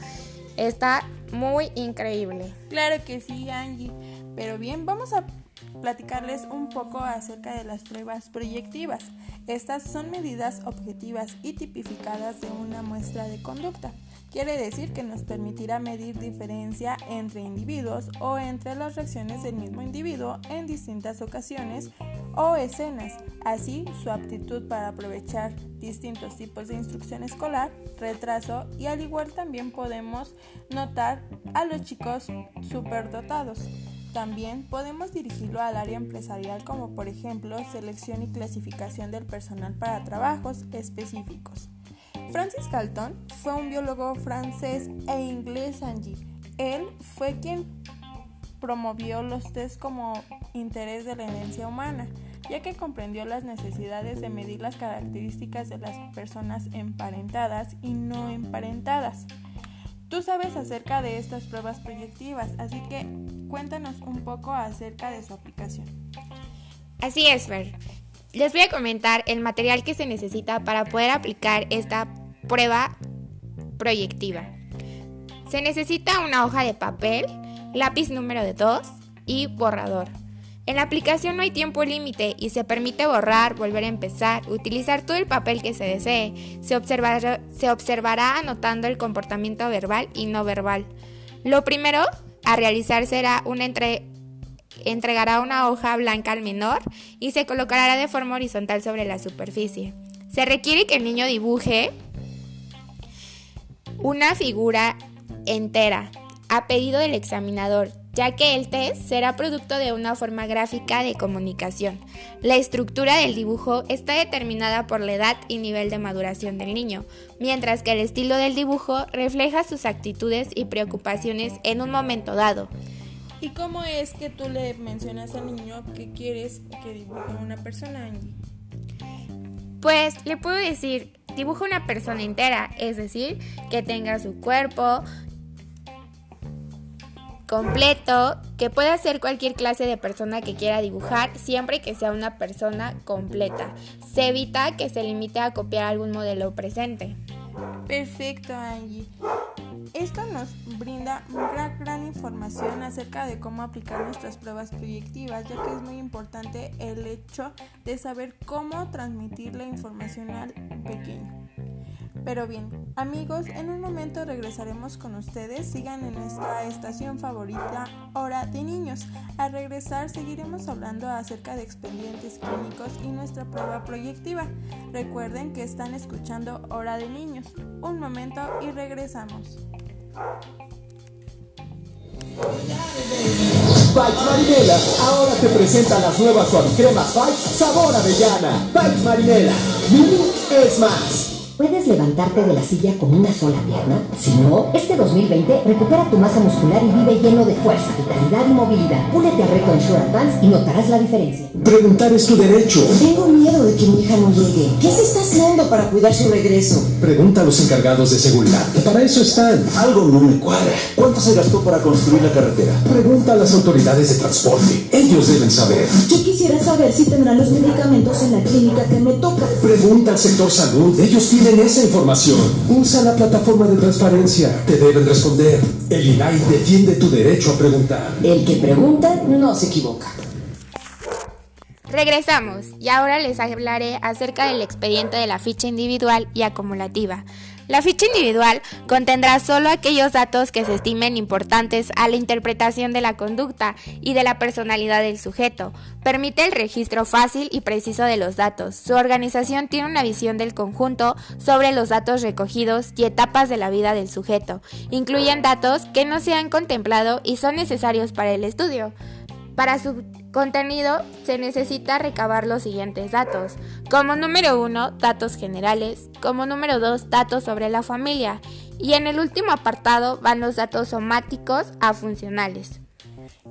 Está 0.56 1.08
muy 1.30 1.70
increíble. 1.76 2.52
Claro 2.70 3.04
que 3.04 3.20
sí, 3.20 3.48
Angie. 3.50 3.92
Pero 4.34 4.58
bien, 4.58 4.84
vamos 4.84 5.12
a 5.12 5.24
platicarles 5.86 6.48
un 6.50 6.68
poco 6.68 6.98
acerca 6.98 7.56
de 7.56 7.62
las 7.62 7.84
pruebas 7.84 8.28
proyectivas. 8.28 9.04
Estas 9.46 9.84
son 9.84 10.10
medidas 10.10 10.62
objetivas 10.64 11.36
y 11.44 11.52
tipificadas 11.52 12.40
de 12.40 12.48
una 12.48 12.82
muestra 12.82 13.28
de 13.28 13.40
conducta 13.40 13.92
Quiere 14.36 14.58
decir 14.58 14.92
que 14.92 15.02
nos 15.02 15.22
permitirá 15.22 15.78
medir 15.78 16.18
diferencia 16.18 16.96
entre 17.08 17.40
individuos 17.40 18.10
o 18.20 18.36
entre 18.36 18.74
las 18.74 18.94
reacciones 18.94 19.42
del 19.42 19.54
mismo 19.54 19.80
individuo 19.80 20.40
en 20.50 20.66
distintas 20.66 21.22
ocasiones 21.22 21.90
o 22.34 22.54
escenas, 22.54 23.14
así 23.46 23.86
su 24.02 24.10
aptitud 24.10 24.68
para 24.68 24.88
aprovechar 24.88 25.54
distintos 25.78 26.36
tipos 26.36 26.68
de 26.68 26.74
instrucción 26.74 27.22
escolar, 27.22 27.72
retraso 27.98 28.66
y 28.78 28.86
al 28.86 29.00
igual 29.00 29.32
también 29.32 29.70
podemos 29.70 30.34
notar 30.68 31.22
a 31.54 31.64
los 31.64 31.82
chicos 31.84 32.26
superdotados. 32.68 33.60
También 34.16 34.62
podemos 34.62 35.12
dirigirlo 35.12 35.60
al 35.60 35.76
área 35.76 35.98
empresarial 35.98 36.64
como 36.64 36.94
por 36.94 37.06
ejemplo 37.06 37.58
selección 37.70 38.22
y 38.22 38.28
clasificación 38.28 39.10
del 39.10 39.26
personal 39.26 39.74
para 39.74 40.04
trabajos 40.04 40.64
específicos. 40.72 41.68
Francis 42.32 42.66
Galton 42.72 43.14
fue 43.42 43.52
un 43.52 43.68
biólogo 43.68 44.14
francés 44.14 44.88
e 45.06 45.20
inglés 45.20 45.82
Angie. 45.82 46.16
Él 46.56 46.86
fue 47.02 47.38
quien 47.40 47.66
promovió 48.58 49.22
los 49.22 49.52
test 49.52 49.78
como 49.78 50.14
interés 50.54 51.04
de 51.04 51.14
la 51.14 51.24
herencia 51.24 51.68
humana, 51.68 52.08
ya 52.48 52.62
que 52.62 52.72
comprendió 52.72 53.26
las 53.26 53.44
necesidades 53.44 54.22
de 54.22 54.30
medir 54.30 54.62
las 54.62 54.76
características 54.76 55.68
de 55.68 55.76
las 55.76 56.14
personas 56.14 56.70
emparentadas 56.72 57.76
y 57.82 57.92
no 57.92 58.30
emparentadas. 58.30 59.26
Tú 60.08 60.22
sabes 60.22 60.54
acerca 60.56 61.02
de 61.02 61.18
estas 61.18 61.44
pruebas 61.44 61.80
proyectivas, 61.80 62.50
así 62.58 62.80
que 62.88 63.06
cuéntanos 63.48 63.96
un 64.00 64.22
poco 64.22 64.52
acerca 64.52 65.10
de 65.10 65.22
su 65.24 65.34
aplicación. 65.34 65.86
Así 67.00 67.26
es, 67.26 67.46
Fer. 67.46 67.76
Les 68.32 68.52
voy 68.52 68.62
a 68.62 68.68
comentar 68.68 69.24
el 69.26 69.40
material 69.40 69.82
que 69.82 69.94
se 69.94 70.06
necesita 70.06 70.62
para 70.62 70.84
poder 70.84 71.10
aplicar 71.10 71.66
esta 71.70 72.06
prueba 72.46 72.96
proyectiva. 73.78 74.46
Se 75.48 75.62
necesita 75.62 76.20
una 76.20 76.44
hoja 76.44 76.62
de 76.62 76.74
papel, 76.74 77.26
lápiz 77.74 78.10
número 78.10 78.52
2 78.52 78.80
y 79.26 79.46
borrador. 79.46 80.08
En 80.66 80.76
la 80.76 80.82
aplicación 80.82 81.36
no 81.36 81.42
hay 81.42 81.52
tiempo 81.52 81.84
límite 81.84 82.34
y 82.38 82.50
se 82.50 82.64
permite 82.64 83.06
borrar, 83.06 83.54
volver 83.54 83.84
a 83.84 83.88
empezar, 83.88 84.42
utilizar 84.50 85.02
todo 85.02 85.16
el 85.16 85.26
papel 85.26 85.62
que 85.62 85.74
se 85.74 85.84
desee. 85.84 86.58
Se 86.60 86.74
observará, 86.74 87.40
se 87.56 87.70
observará 87.70 88.38
anotando 88.38 88.88
el 88.88 88.98
comportamiento 88.98 89.68
verbal 89.68 90.08
y 90.12 90.26
no 90.26 90.42
verbal. 90.42 90.84
Lo 91.44 91.62
primero 91.62 92.00
a 92.44 92.56
realizar 92.56 93.06
será 93.06 93.42
una 93.44 93.64
entre, 93.64 94.02
entregará 94.84 95.40
una 95.40 95.68
hoja 95.68 95.96
blanca 95.96 96.32
al 96.32 96.42
menor 96.42 96.82
y 97.20 97.30
se 97.30 97.46
colocará 97.46 97.96
de 97.96 98.08
forma 98.08 98.34
horizontal 98.34 98.82
sobre 98.82 99.04
la 99.04 99.20
superficie. 99.20 99.94
Se 100.28 100.44
requiere 100.44 100.86
que 100.86 100.96
el 100.96 101.04
niño 101.04 101.26
dibuje 101.26 101.92
una 103.98 104.34
figura 104.34 104.98
entera 105.46 106.10
a 106.48 106.66
pedido 106.66 106.98
del 106.98 107.14
examinador, 107.14 107.92
ya 108.16 108.34
que 108.34 108.56
el 108.56 108.68
test 108.68 109.02
será 109.02 109.36
producto 109.36 109.76
de 109.76 109.92
una 109.92 110.16
forma 110.16 110.46
gráfica 110.46 111.02
de 111.02 111.14
comunicación. 111.14 112.00
La 112.40 112.56
estructura 112.56 113.18
del 113.18 113.34
dibujo 113.34 113.84
está 113.90 114.14
determinada 114.14 114.86
por 114.86 115.00
la 115.00 115.12
edad 115.12 115.36
y 115.48 115.58
nivel 115.58 115.90
de 115.90 115.98
maduración 115.98 116.56
del 116.56 116.72
niño, 116.72 117.04
mientras 117.38 117.82
que 117.82 117.92
el 117.92 117.98
estilo 117.98 118.36
del 118.36 118.54
dibujo 118.54 119.04
refleja 119.12 119.64
sus 119.64 119.84
actitudes 119.84 120.48
y 120.54 120.64
preocupaciones 120.64 121.52
en 121.62 121.82
un 121.82 121.90
momento 121.90 122.34
dado. 122.34 122.68
¿Y 123.42 123.50
cómo 123.50 123.84
es 123.84 124.14
que 124.14 124.30
tú 124.30 124.48
le 124.48 124.72
mencionas 124.74 125.34
al 125.34 125.54
niño 125.54 125.84
que 125.94 126.10
quieres 126.12 126.62
que 126.82 126.94
dibuje 126.94 127.34
una 127.38 127.58
persona, 127.58 128.06
Angie? 128.06 128.32
Pues 129.82 130.24
le 130.24 130.38
puedo 130.38 130.56
decir, 130.56 131.12
dibuja 131.36 131.66
una 131.66 131.86
persona 131.86 132.22
entera, 132.22 132.70
es 132.78 132.96
decir, 132.96 133.38
que 133.70 133.82
tenga 133.82 134.18
su 134.18 134.40
cuerpo 134.40 135.04
completo, 137.46 138.36
que 138.56 138.70
pueda 138.70 138.96
ser 138.98 139.20
cualquier 139.20 139.54
clase 139.54 139.86
de 139.86 139.96
persona 139.96 140.40
que 140.40 140.54
quiera 140.54 140.80
dibujar, 140.80 141.30
siempre 141.38 141.80
que 141.80 141.94
sea 141.94 142.12
una 142.12 142.38
persona 142.38 142.94
completa. 143.04 143.74
Se 144.12 144.28
evita 144.28 144.76
que 144.76 144.88
se 144.88 145.02
limite 145.02 145.38
a 145.40 145.52
copiar 145.52 145.84
algún 145.84 146.10
modelo 146.10 146.54
presente. 146.54 147.16
Perfecto, 147.86 148.54
Angie. 148.54 149.06
Esto 149.94 150.26
nos 150.26 150.48
brinda 150.78 151.24
una 151.32 151.68
gran 151.78 152.06
información 152.06 152.82
acerca 152.82 153.26
de 153.26 153.38
cómo 153.38 153.62
aplicar 153.62 154.04
nuestras 154.04 154.36
pruebas 154.36 154.70
proyectivas, 154.70 155.44
ya 155.48 155.62
que 155.62 155.72
es 155.72 155.80
muy 155.80 155.98
importante 155.98 156.72
el 156.78 157.06
hecho 157.06 157.52
de 157.84 157.96
saber 157.96 158.34
cómo 158.44 158.90
transmitir 158.90 159.54
la 159.54 159.64
información 159.64 160.30
al 160.30 160.52
pequeño. 160.82 161.46
Pero 162.24 162.46
bien, 162.46 162.92
amigos, 162.96 163.46
en 163.46 163.70
un 163.70 163.80
momento 163.80 164.24
regresaremos 164.24 164.96
con 164.96 165.14
ustedes. 165.14 165.66
Sigan 165.66 166.04
en 166.04 166.14
nuestra 166.14 166.64
estación 166.64 167.18
favorita, 167.18 167.86
Hora 168.14 168.46
de 168.46 168.62
Niños. 168.62 169.06
Al 169.38 169.52
regresar 169.52 170.10
seguiremos 170.10 170.68
hablando 170.68 171.08
acerca 171.08 171.56
de 171.56 171.62
expedientes 171.62 172.38
clínicos 172.38 172.90
y 173.04 173.08
nuestra 173.08 173.44
prueba 173.44 173.84
proyectiva. 173.84 174.48
Recuerden 174.92 175.52
que 175.52 175.62
están 175.62 175.94
escuchando 175.94 176.62
Hora 176.70 176.96
de 176.96 177.08
Niños. 177.08 177.54
Un 177.82 178.00
momento 178.00 178.40
y 178.60 178.70
regresamos. 178.72 179.58
Bites 183.94 184.24
Marinela 184.26 184.78
ahora 185.00 185.32
te 185.40 185.48
presenta 185.48 185.98
las 186.00 186.18
nuevas 186.18 186.48
suavicremas 186.48 187.14
Bites 187.14 187.38
sabor 187.38 187.94
avellana. 187.94 188.68
Bites 188.74 189.02
Marinela, 189.02 189.52
es 190.50 190.78
más. 190.78 191.35
¿Puedes 191.56 191.86
levantarte 191.86 192.42
de 192.42 192.52
la 192.52 192.62
silla 192.62 192.92
con 192.98 193.14
una 193.14 193.32
sola 193.32 193.56
pierna? 193.66 193.98
Si 194.20 194.30
no, 194.42 194.66
este 194.74 194.94
2020 194.94 195.62
recupera 195.64 196.04
tu 196.10 196.18
masa 196.18 196.38
muscular 196.38 196.82
y 196.84 196.98
vive 196.98 197.18
lleno 197.22 197.46
de 197.46 197.54
fuerza, 197.54 197.86
vitalidad 197.96 198.46
y 198.46 198.52
movilidad. 198.52 199.14
Únete 199.14 199.42
al 199.42 199.48
reto 199.48 199.72
Ensure 199.72 199.98
Advance 200.00 200.44
y 200.44 200.48
notarás 200.48 200.90
la 200.90 200.98
diferencia. 200.98 201.48
Preguntar 201.64 202.12
es 202.12 202.26
tu 202.26 202.36
derecho. 202.36 202.86
Tengo 202.98 203.28
miedo 203.28 203.64
de 203.64 203.74
que 203.74 203.86
mi 203.86 204.02
hija 204.02 204.18
no 204.18 204.30
llegue. 204.32 204.68
¿Qué 204.82 204.90
se 204.90 205.02
está 205.02 205.20
haciendo 205.22 205.66
para 205.70 205.88
cuidar 205.88 206.12
su 206.12 206.28
regreso? 206.28 206.84
Pregunta 207.00 207.40
a 207.40 207.44
los 207.44 207.58
encargados 207.60 208.10
de 208.10 208.18
seguridad. 208.18 208.66
Para 208.84 209.02
eso 209.02 209.22
están. 209.22 209.64
Algo 209.76 210.08
no 210.08 210.20
me 210.20 210.38
cuadra. 210.38 210.74
¿Cuánto 210.94 211.22
se 211.22 211.32
gastó 211.32 211.62
para 211.62 211.80
construir 211.80 212.22
la 212.22 212.32
carretera? 212.32 212.74
Pregunta 212.92 213.32
a 213.32 213.36
las 213.36 213.54
autoridades 213.54 214.10
de 214.10 214.16
transporte. 214.16 214.88
Ellos 214.92 215.26
deben 215.28 215.50
saber. 215.50 215.88
Yo 216.10 216.22
quisiera 216.22 216.62
saber 216.62 216.92
si 216.92 217.06
tendrán 217.06 217.38
los 217.38 217.50
medicamentos 217.50 218.22
en 218.24 218.32
la 218.32 218.42
clínica 218.44 218.84
que 218.84 219.00
me 219.00 219.14
toca. 219.14 219.46
Pregunta 219.62 220.10
al 220.10 220.18
sector 220.18 220.50
salud. 220.50 221.00
Ellos 221.00 221.30
tienen 221.30 221.45
esa 221.54 221.84
información. 221.84 222.38
Usa 222.68 223.02
la 223.02 223.14
plataforma 223.14 223.66
de 223.66 223.76
transparencia. 223.76 224.64
Te 224.66 224.76
deben 224.76 225.06
responder. 225.06 225.60
El 225.88 226.06
INAI 226.06 226.38
defiende 226.50 226.96
tu 226.96 227.08
derecho 227.08 227.52
a 227.52 227.58
preguntar. 227.58 228.14
El 228.22 228.44
que 228.44 228.56
pregunta 228.56 229.22
no 229.28 229.54
se 229.54 229.66
equivoca. 229.66 230.08
Regresamos 231.88 232.66
y 232.80 232.88
ahora 232.88 233.20
les 233.20 233.38
hablaré 233.38 233.98
acerca 234.02 234.48
del 234.48 234.60
expediente 234.60 235.16
de 235.16 235.28
la 235.28 235.38
ficha 235.38 235.68
individual 235.68 236.28
y 236.34 236.42
acumulativa. 236.42 237.24
La 237.68 237.82
ficha 237.82 238.06
individual 238.06 238.62
contendrá 238.86 239.40
solo 239.40 239.68
aquellos 239.68 240.12
datos 240.12 240.52
que 240.52 240.64
se 240.64 240.74
estimen 240.74 241.16
importantes 241.16 241.90
a 241.96 242.08
la 242.08 242.14
interpretación 242.14 242.92
de 242.92 243.00
la 243.00 243.16
conducta 243.16 243.74
y 244.00 244.14
de 244.14 244.22
la 244.22 244.38
personalidad 244.38 245.02
del 245.02 245.18
sujeto. 245.18 245.72
Permite 246.04 246.44
el 246.44 246.52
registro 246.52 247.04
fácil 247.04 247.48
y 247.50 247.62
preciso 247.62 248.04
de 248.04 248.16
los 248.16 248.36
datos. 248.36 248.76
Su 248.76 248.94
organización 248.94 249.66
tiene 249.66 249.88
una 249.88 250.04
visión 250.04 250.38
del 250.38 250.54
conjunto 250.54 251.16
sobre 251.38 251.72
los 251.72 251.88
datos 251.88 252.22
recogidos 252.22 252.92
y 252.96 253.04
etapas 253.04 253.48
de 253.48 253.56
la 253.56 253.70
vida 253.70 253.94
del 253.94 254.08
sujeto. 254.08 254.62
Incluyen 254.90 255.42
datos 255.42 255.86
que 255.86 256.04
no 256.04 256.20
se 256.20 256.34
han 256.34 256.50
contemplado 256.50 257.20
y 257.24 257.36
son 257.36 257.56
necesarios 257.56 258.12
para 258.12 258.32
el 258.32 258.44
estudio. 258.44 258.92
Para 259.56 259.78
su 259.78 260.04
contenido 260.32 261.00
se 261.24 261.38
necesita 261.38 261.98
recabar 261.98 262.46
los 262.46 262.62
siguientes 262.62 263.12
datos. 263.12 263.54
Como 263.90 264.14
número 264.14 264.62
1, 264.62 264.92
datos 264.92 265.36
generales. 265.36 266.10
Como 266.20 266.44
número 266.44 266.78
2, 266.78 267.08
datos 267.08 267.44
sobre 267.44 267.70
la 267.70 267.82
familia. 267.82 268.40
Y 268.78 268.92
en 268.92 269.06
el 269.06 269.18
último 269.18 269.50
apartado 269.52 270.18
van 270.18 270.40
los 270.40 270.56
datos 270.56 270.88
somáticos 270.88 271.72
a 271.80 271.94
funcionales. 271.94 272.80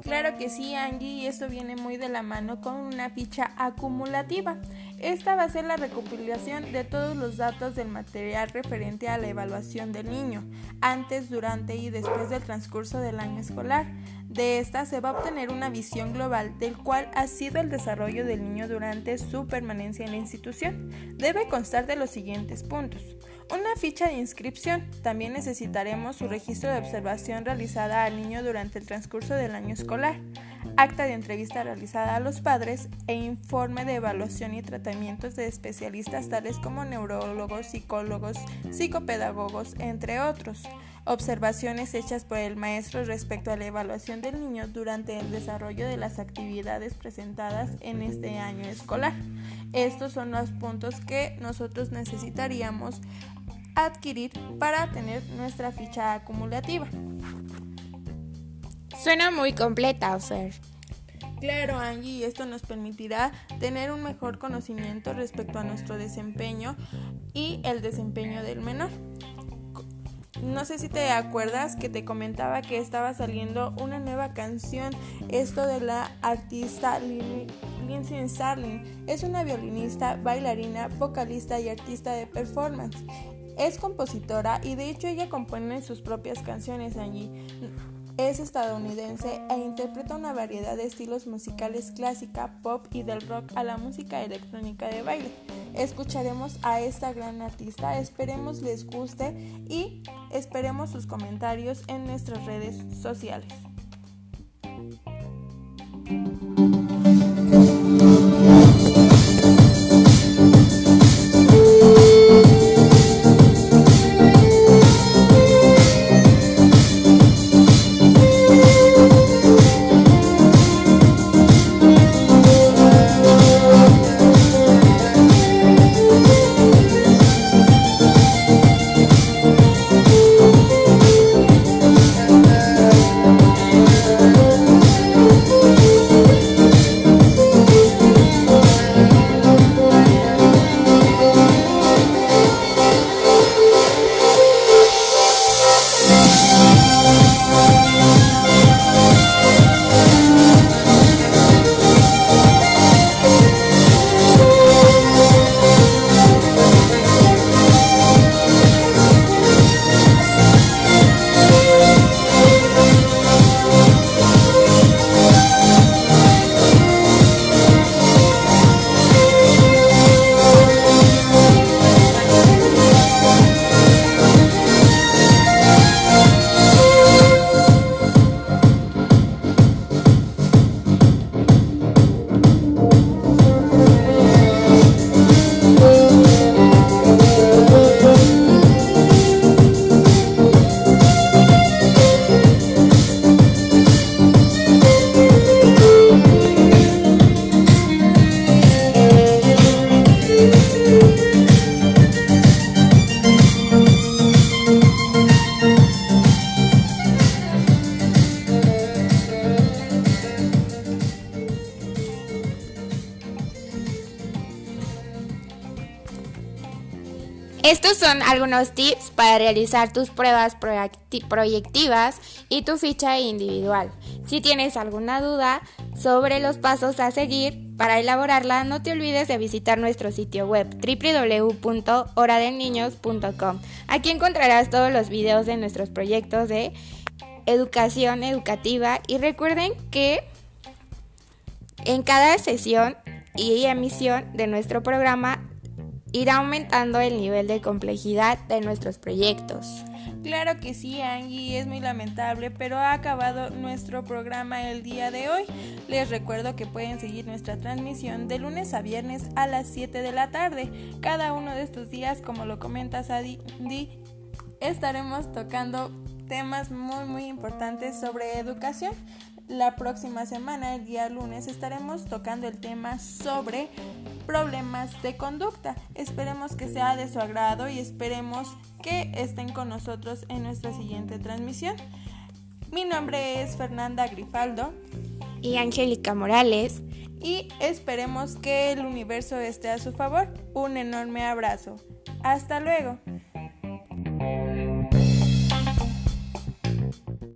Claro 0.04 0.38
que 0.38 0.50
sí, 0.50 0.76
Angie, 0.76 1.08
y 1.08 1.26
esto 1.26 1.50
viene 1.50 1.76
muy 1.76 1.98
de 1.98 2.10
la 2.10 2.22
mano 2.22 2.62
con 2.62 2.76
una 2.76 3.10
ficha 3.10 3.52
acumulativa. 3.58 4.58
Esta 5.06 5.36
va 5.36 5.44
a 5.44 5.50
ser 5.50 5.66
la 5.66 5.78
recopilación 5.78 6.72
de 6.72 6.84
todos 6.84 7.16
los 7.16 7.38
datos 7.38 7.76
del 7.76 7.90
material 7.90 8.50
referente 8.50 9.08
a 9.08 9.20
la 9.20 9.28
evaluación 9.28 9.92
del 9.92 10.10
niño, 10.10 10.44
antes, 10.82 11.30
durante 11.30 11.76
y 11.76 11.92
después 11.92 12.32
del 12.32 12.42
transcurso 12.42 12.98
del 12.98 13.20
año 13.20 13.40
escolar. 13.40 13.86
De 14.28 14.58
esta 14.58 14.88
se 14.88 15.02
va 15.02 15.10
a 15.10 15.12
obtener 15.12 15.52
una 15.52 15.70
visión 15.70 16.12
global 16.12 16.58
del 16.58 16.76
cual 16.76 17.12
ha 17.14 17.28
sido 17.28 17.62
el 17.62 17.70
desarrollo 17.70 18.26
del 18.26 18.42
niño 18.42 18.68
durante 18.68 19.20
su 19.20 19.46
permanencia 19.46 20.06
en 20.06 20.12
la 20.12 20.18
institución. 20.18 20.90
Debe 21.20 21.48
constar 21.50 21.86
de 21.86 21.98
los 21.98 22.10
siguientes 22.10 22.64
puntos. 22.64 23.04
Una 23.52 23.76
ficha 23.78 24.08
de 24.08 24.14
inscripción. 24.14 24.90
También 25.04 25.34
necesitaremos 25.34 26.16
su 26.16 26.28
registro 26.28 26.72
de 26.72 26.80
observación 26.80 27.46
realizada 27.46 28.04
al 28.04 28.18
niño 28.18 28.44
durante 28.44 28.80
el 28.80 28.86
transcurso 28.86 29.36
del 29.36 29.54
año 29.54 29.74
escolar. 29.74 30.16
acta 30.78 31.04
de 31.04 31.14
entrevista 31.14 31.64
realizada 31.64 32.16
a 32.16 32.20
los 32.20 32.42
padres 32.42 32.90
e 33.08 33.14
informe 33.14 33.86
de 33.86 33.96
evaluación 33.96 34.56
y 34.56 34.64
tratamientos 34.64 35.36
de 35.36 35.48
especialistas 35.48 36.28
tales 36.28 36.58
como 36.58 36.84
neurólogos, 36.86 37.68
psicólogos, 37.68 38.38
psicopedagogos, 38.72 39.76
entre 39.80 40.20
otros. 40.20 40.64
Observaciones 41.06 41.94
hechas 41.94 42.26
por 42.26 42.40
el 42.40 42.56
maestro 42.56 43.06
respecto 43.06 43.52
a 43.52 43.58
la 43.58 43.68
evaluación 43.68 44.22
del 44.22 44.40
niño 44.42 44.68
durante 44.68 45.20
el 45.20 45.30
desarrollo 45.30 45.88
de 45.88 45.98
las 45.98 46.18
actividades 46.18 46.96
presentadas 46.96 47.70
en 47.82 48.02
este 48.02 48.40
año 48.40 48.66
escolar. 48.66 49.14
Estos 49.72 50.14
son 50.14 50.32
los 50.32 50.50
puntos 50.50 50.96
que 51.02 51.38
nosotros 51.40 51.92
necesitaríamos 51.92 53.02
adquirir 53.76 54.32
para 54.60 54.92
tener 54.92 55.24
nuestra 55.38 55.72
ficha 55.72 56.14
acumulativa. 56.14 56.88
Suena 59.04 59.30
muy 59.30 59.54
completa, 59.54 60.18
Fer. 60.20 60.54
Claro, 61.40 61.78
Angie, 61.78 62.26
esto 62.26 62.46
nos 62.46 62.62
permitirá 62.62 63.32
tener 63.60 63.92
un 63.92 64.02
mejor 64.02 64.40
conocimiento 64.40 65.14
respecto 65.14 65.60
a 65.60 65.64
nuestro 65.64 65.98
desempeño 65.98 66.76
y 67.34 67.60
el 67.64 67.82
desempeño 67.82 68.42
del 68.42 68.62
menor. 68.62 68.90
No 70.42 70.66
sé 70.66 70.80
si 70.80 70.90
te 70.90 71.12
acuerdas 71.12 71.76
que 71.76 71.90
te 71.90 72.04
comentaba 72.04 72.62
que 72.62 72.78
estaba 72.78 73.14
saliendo 73.14 73.74
una 73.80 74.00
nueva 74.00 74.34
canción, 74.34 74.94
esto 75.30 75.66
de 75.66 75.82
la 75.82 76.12
artista 76.22 77.00
Lindsay 77.00 78.28
Starling. 78.28 79.06
Es 79.08 79.24
una 79.24 79.44
violinista, 79.44 80.18
bailarina, 80.18 80.88
vocalista 80.88 81.60
y 81.60 81.70
artista 81.70 82.14
de 82.14 82.28
performance. 82.28 82.98
Es 83.58 83.78
compositora 83.78 84.60
y 84.64 84.76
de 84.76 84.90
hecho 84.90 85.08
ella 85.08 85.30
compone 85.30 85.82
sus 85.82 86.02
propias 86.02 86.42
canciones 86.42 86.98
allí. 86.98 87.30
Es 88.18 88.40
estadounidense 88.40 89.42
e 89.50 89.58
interpreta 89.58 90.16
una 90.16 90.32
variedad 90.32 90.78
de 90.78 90.86
estilos 90.86 91.28
musicales 91.28 91.92
clásica, 91.92 92.60
pop 92.62 92.88
y 92.94 93.04
del 93.04 93.20
rock 93.28 93.52
a 93.56 93.64
la 93.66 93.78
música 93.78 94.24
electrónica 94.24 94.88
de 94.88 95.02
baile. 95.02 95.32
Escucharemos 95.74 96.58
a 96.62 96.80
esta 96.80 97.12
gran 97.12 97.42
artista, 97.42 98.00
esperemos 98.00 98.62
les 98.62 98.86
guste 98.86 99.32
y 99.68 100.02
esperemos 100.32 100.92
sus 100.92 101.08
comentarios 101.08 101.84
en 101.88 102.08
nuestras 102.08 102.46
redes 102.46 102.78
sociales. 103.02 103.52
Estos 217.76 217.98
son 217.98 218.22
algunos 218.22 218.72
tips 218.72 219.12
para 219.12 219.38
realizar 219.38 219.92
tus 219.92 220.10
pruebas 220.10 220.56
proyectivas 221.28 222.22
y 222.48 222.62
tu 222.62 222.78
ficha 222.78 223.20
individual. 223.20 223.92
Si 224.26 224.40
tienes 224.40 224.78
alguna 224.78 225.20
duda 225.20 225.62
sobre 225.94 226.40
los 226.40 226.58
pasos 226.58 227.02
a 227.02 227.12
seguir 227.12 227.76
para 227.76 228.00
elaborarla, 228.00 228.64
no 228.64 228.82
te 228.82 228.94
olvides 228.94 229.28
de 229.28 229.38
visitar 229.38 229.78
nuestro 229.78 230.14
sitio 230.14 230.48
web 230.48 230.70
www.horadelniños.com. 230.70 233.60
Aquí 233.90 234.10
encontrarás 234.10 234.70
todos 234.70 234.94
los 234.94 235.10
videos 235.10 235.46
de 235.46 235.58
nuestros 235.58 235.90
proyectos 235.90 236.48
de 236.48 236.72
educación 237.46 238.24
educativa 238.24 239.02
y 239.06 239.18
recuerden 239.18 239.74
que 239.92 240.24
en 241.84 242.04
cada 242.04 242.38
sesión 242.38 242.96
y 243.36 243.66
emisión 243.66 244.32
de 244.32 244.48
nuestro 244.48 244.82
programa 244.82 245.45
irá 246.16 246.38
aumentando 246.38 247.02
el 247.02 247.18
nivel 247.18 247.46
de 247.48 247.60
complejidad 247.60 248.40
de 248.48 248.62
nuestros 248.62 248.98
proyectos. 248.98 249.84
Claro 250.24 250.58
que 250.62 250.74
sí, 250.74 251.02
Angie, 251.02 251.60
es 251.60 251.68
muy 251.68 251.82
lamentable, 251.82 252.52
pero 252.52 252.78
ha 252.78 252.94
acabado 252.94 253.50
nuestro 253.50 254.06
programa 254.06 254.72
el 254.72 254.82
día 254.82 255.12
de 255.12 255.28
hoy. 255.30 255.44
Les 255.90 256.10
recuerdo 256.10 256.56
que 256.56 256.66
pueden 256.66 257.02
seguir 257.02 257.26
nuestra 257.26 257.58
transmisión 257.58 258.30
de 258.30 258.40
lunes 258.40 258.74
a 258.74 258.82
viernes 258.82 259.26
a 259.36 259.46
las 259.46 259.68
7 259.68 260.02
de 260.02 260.12
la 260.14 260.32
tarde. 260.32 260.72
Cada 261.02 261.34
uno 261.34 261.54
de 261.54 261.64
estos 261.64 261.90
días, 261.90 262.22
como 262.22 262.46
lo 262.46 262.60
comenta 262.60 263.04
Sadi, 263.04 263.40
estaremos 264.62 265.34
tocando 265.34 265.92
temas 266.30 266.72
muy 266.72 267.06
muy 267.06 267.26
importantes 267.26 268.00
sobre 268.00 268.40
educación. 268.40 268.94
La 269.48 269.76
próxima 269.76 270.26
semana, 270.26 270.76
el 270.76 270.86
día 270.86 271.10
lunes, 271.10 271.48
estaremos 271.48 272.06
tocando 272.06 272.48
el 272.48 272.58
tema 272.58 273.00
sobre 273.00 273.70
problemas 274.26 275.02
de 275.02 275.18
conducta. 275.18 275.76
Esperemos 275.94 276.56
que 276.56 276.68
sea 276.68 276.96
de 276.96 277.08
su 277.08 277.20
agrado 277.20 277.70
y 277.70 277.80
esperemos 277.80 278.48
que 278.82 279.12
estén 279.16 279.52
con 279.52 279.70
nosotros 279.70 280.26
en 280.30 280.44
nuestra 280.44 280.74
siguiente 280.74 281.20
transmisión. 281.20 281.76
Mi 282.72 282.84
nombre 282.84 283.42
es 283.42 283.56
Fernanda 283.56 284.08
Grifaldo 284.08 284.74
y 285.42 285.58
Angélica 285.58 286.14
Morales 286.14 286.82
y 287.22 287.48
esperemos 287.60 288.36
que 288.36 288.72
el 288.72 288.86
universo 288.86 289.38
esté 289.38 289.70
a 289.70 289.78
su 289.78 289.94
favor. 289.94 290.34
Un 290.54 290.78
enorme 290.78 291.26
abrazo. 291.26 291.78
Hasta 292.24 292.60
luego. 292.60 293.00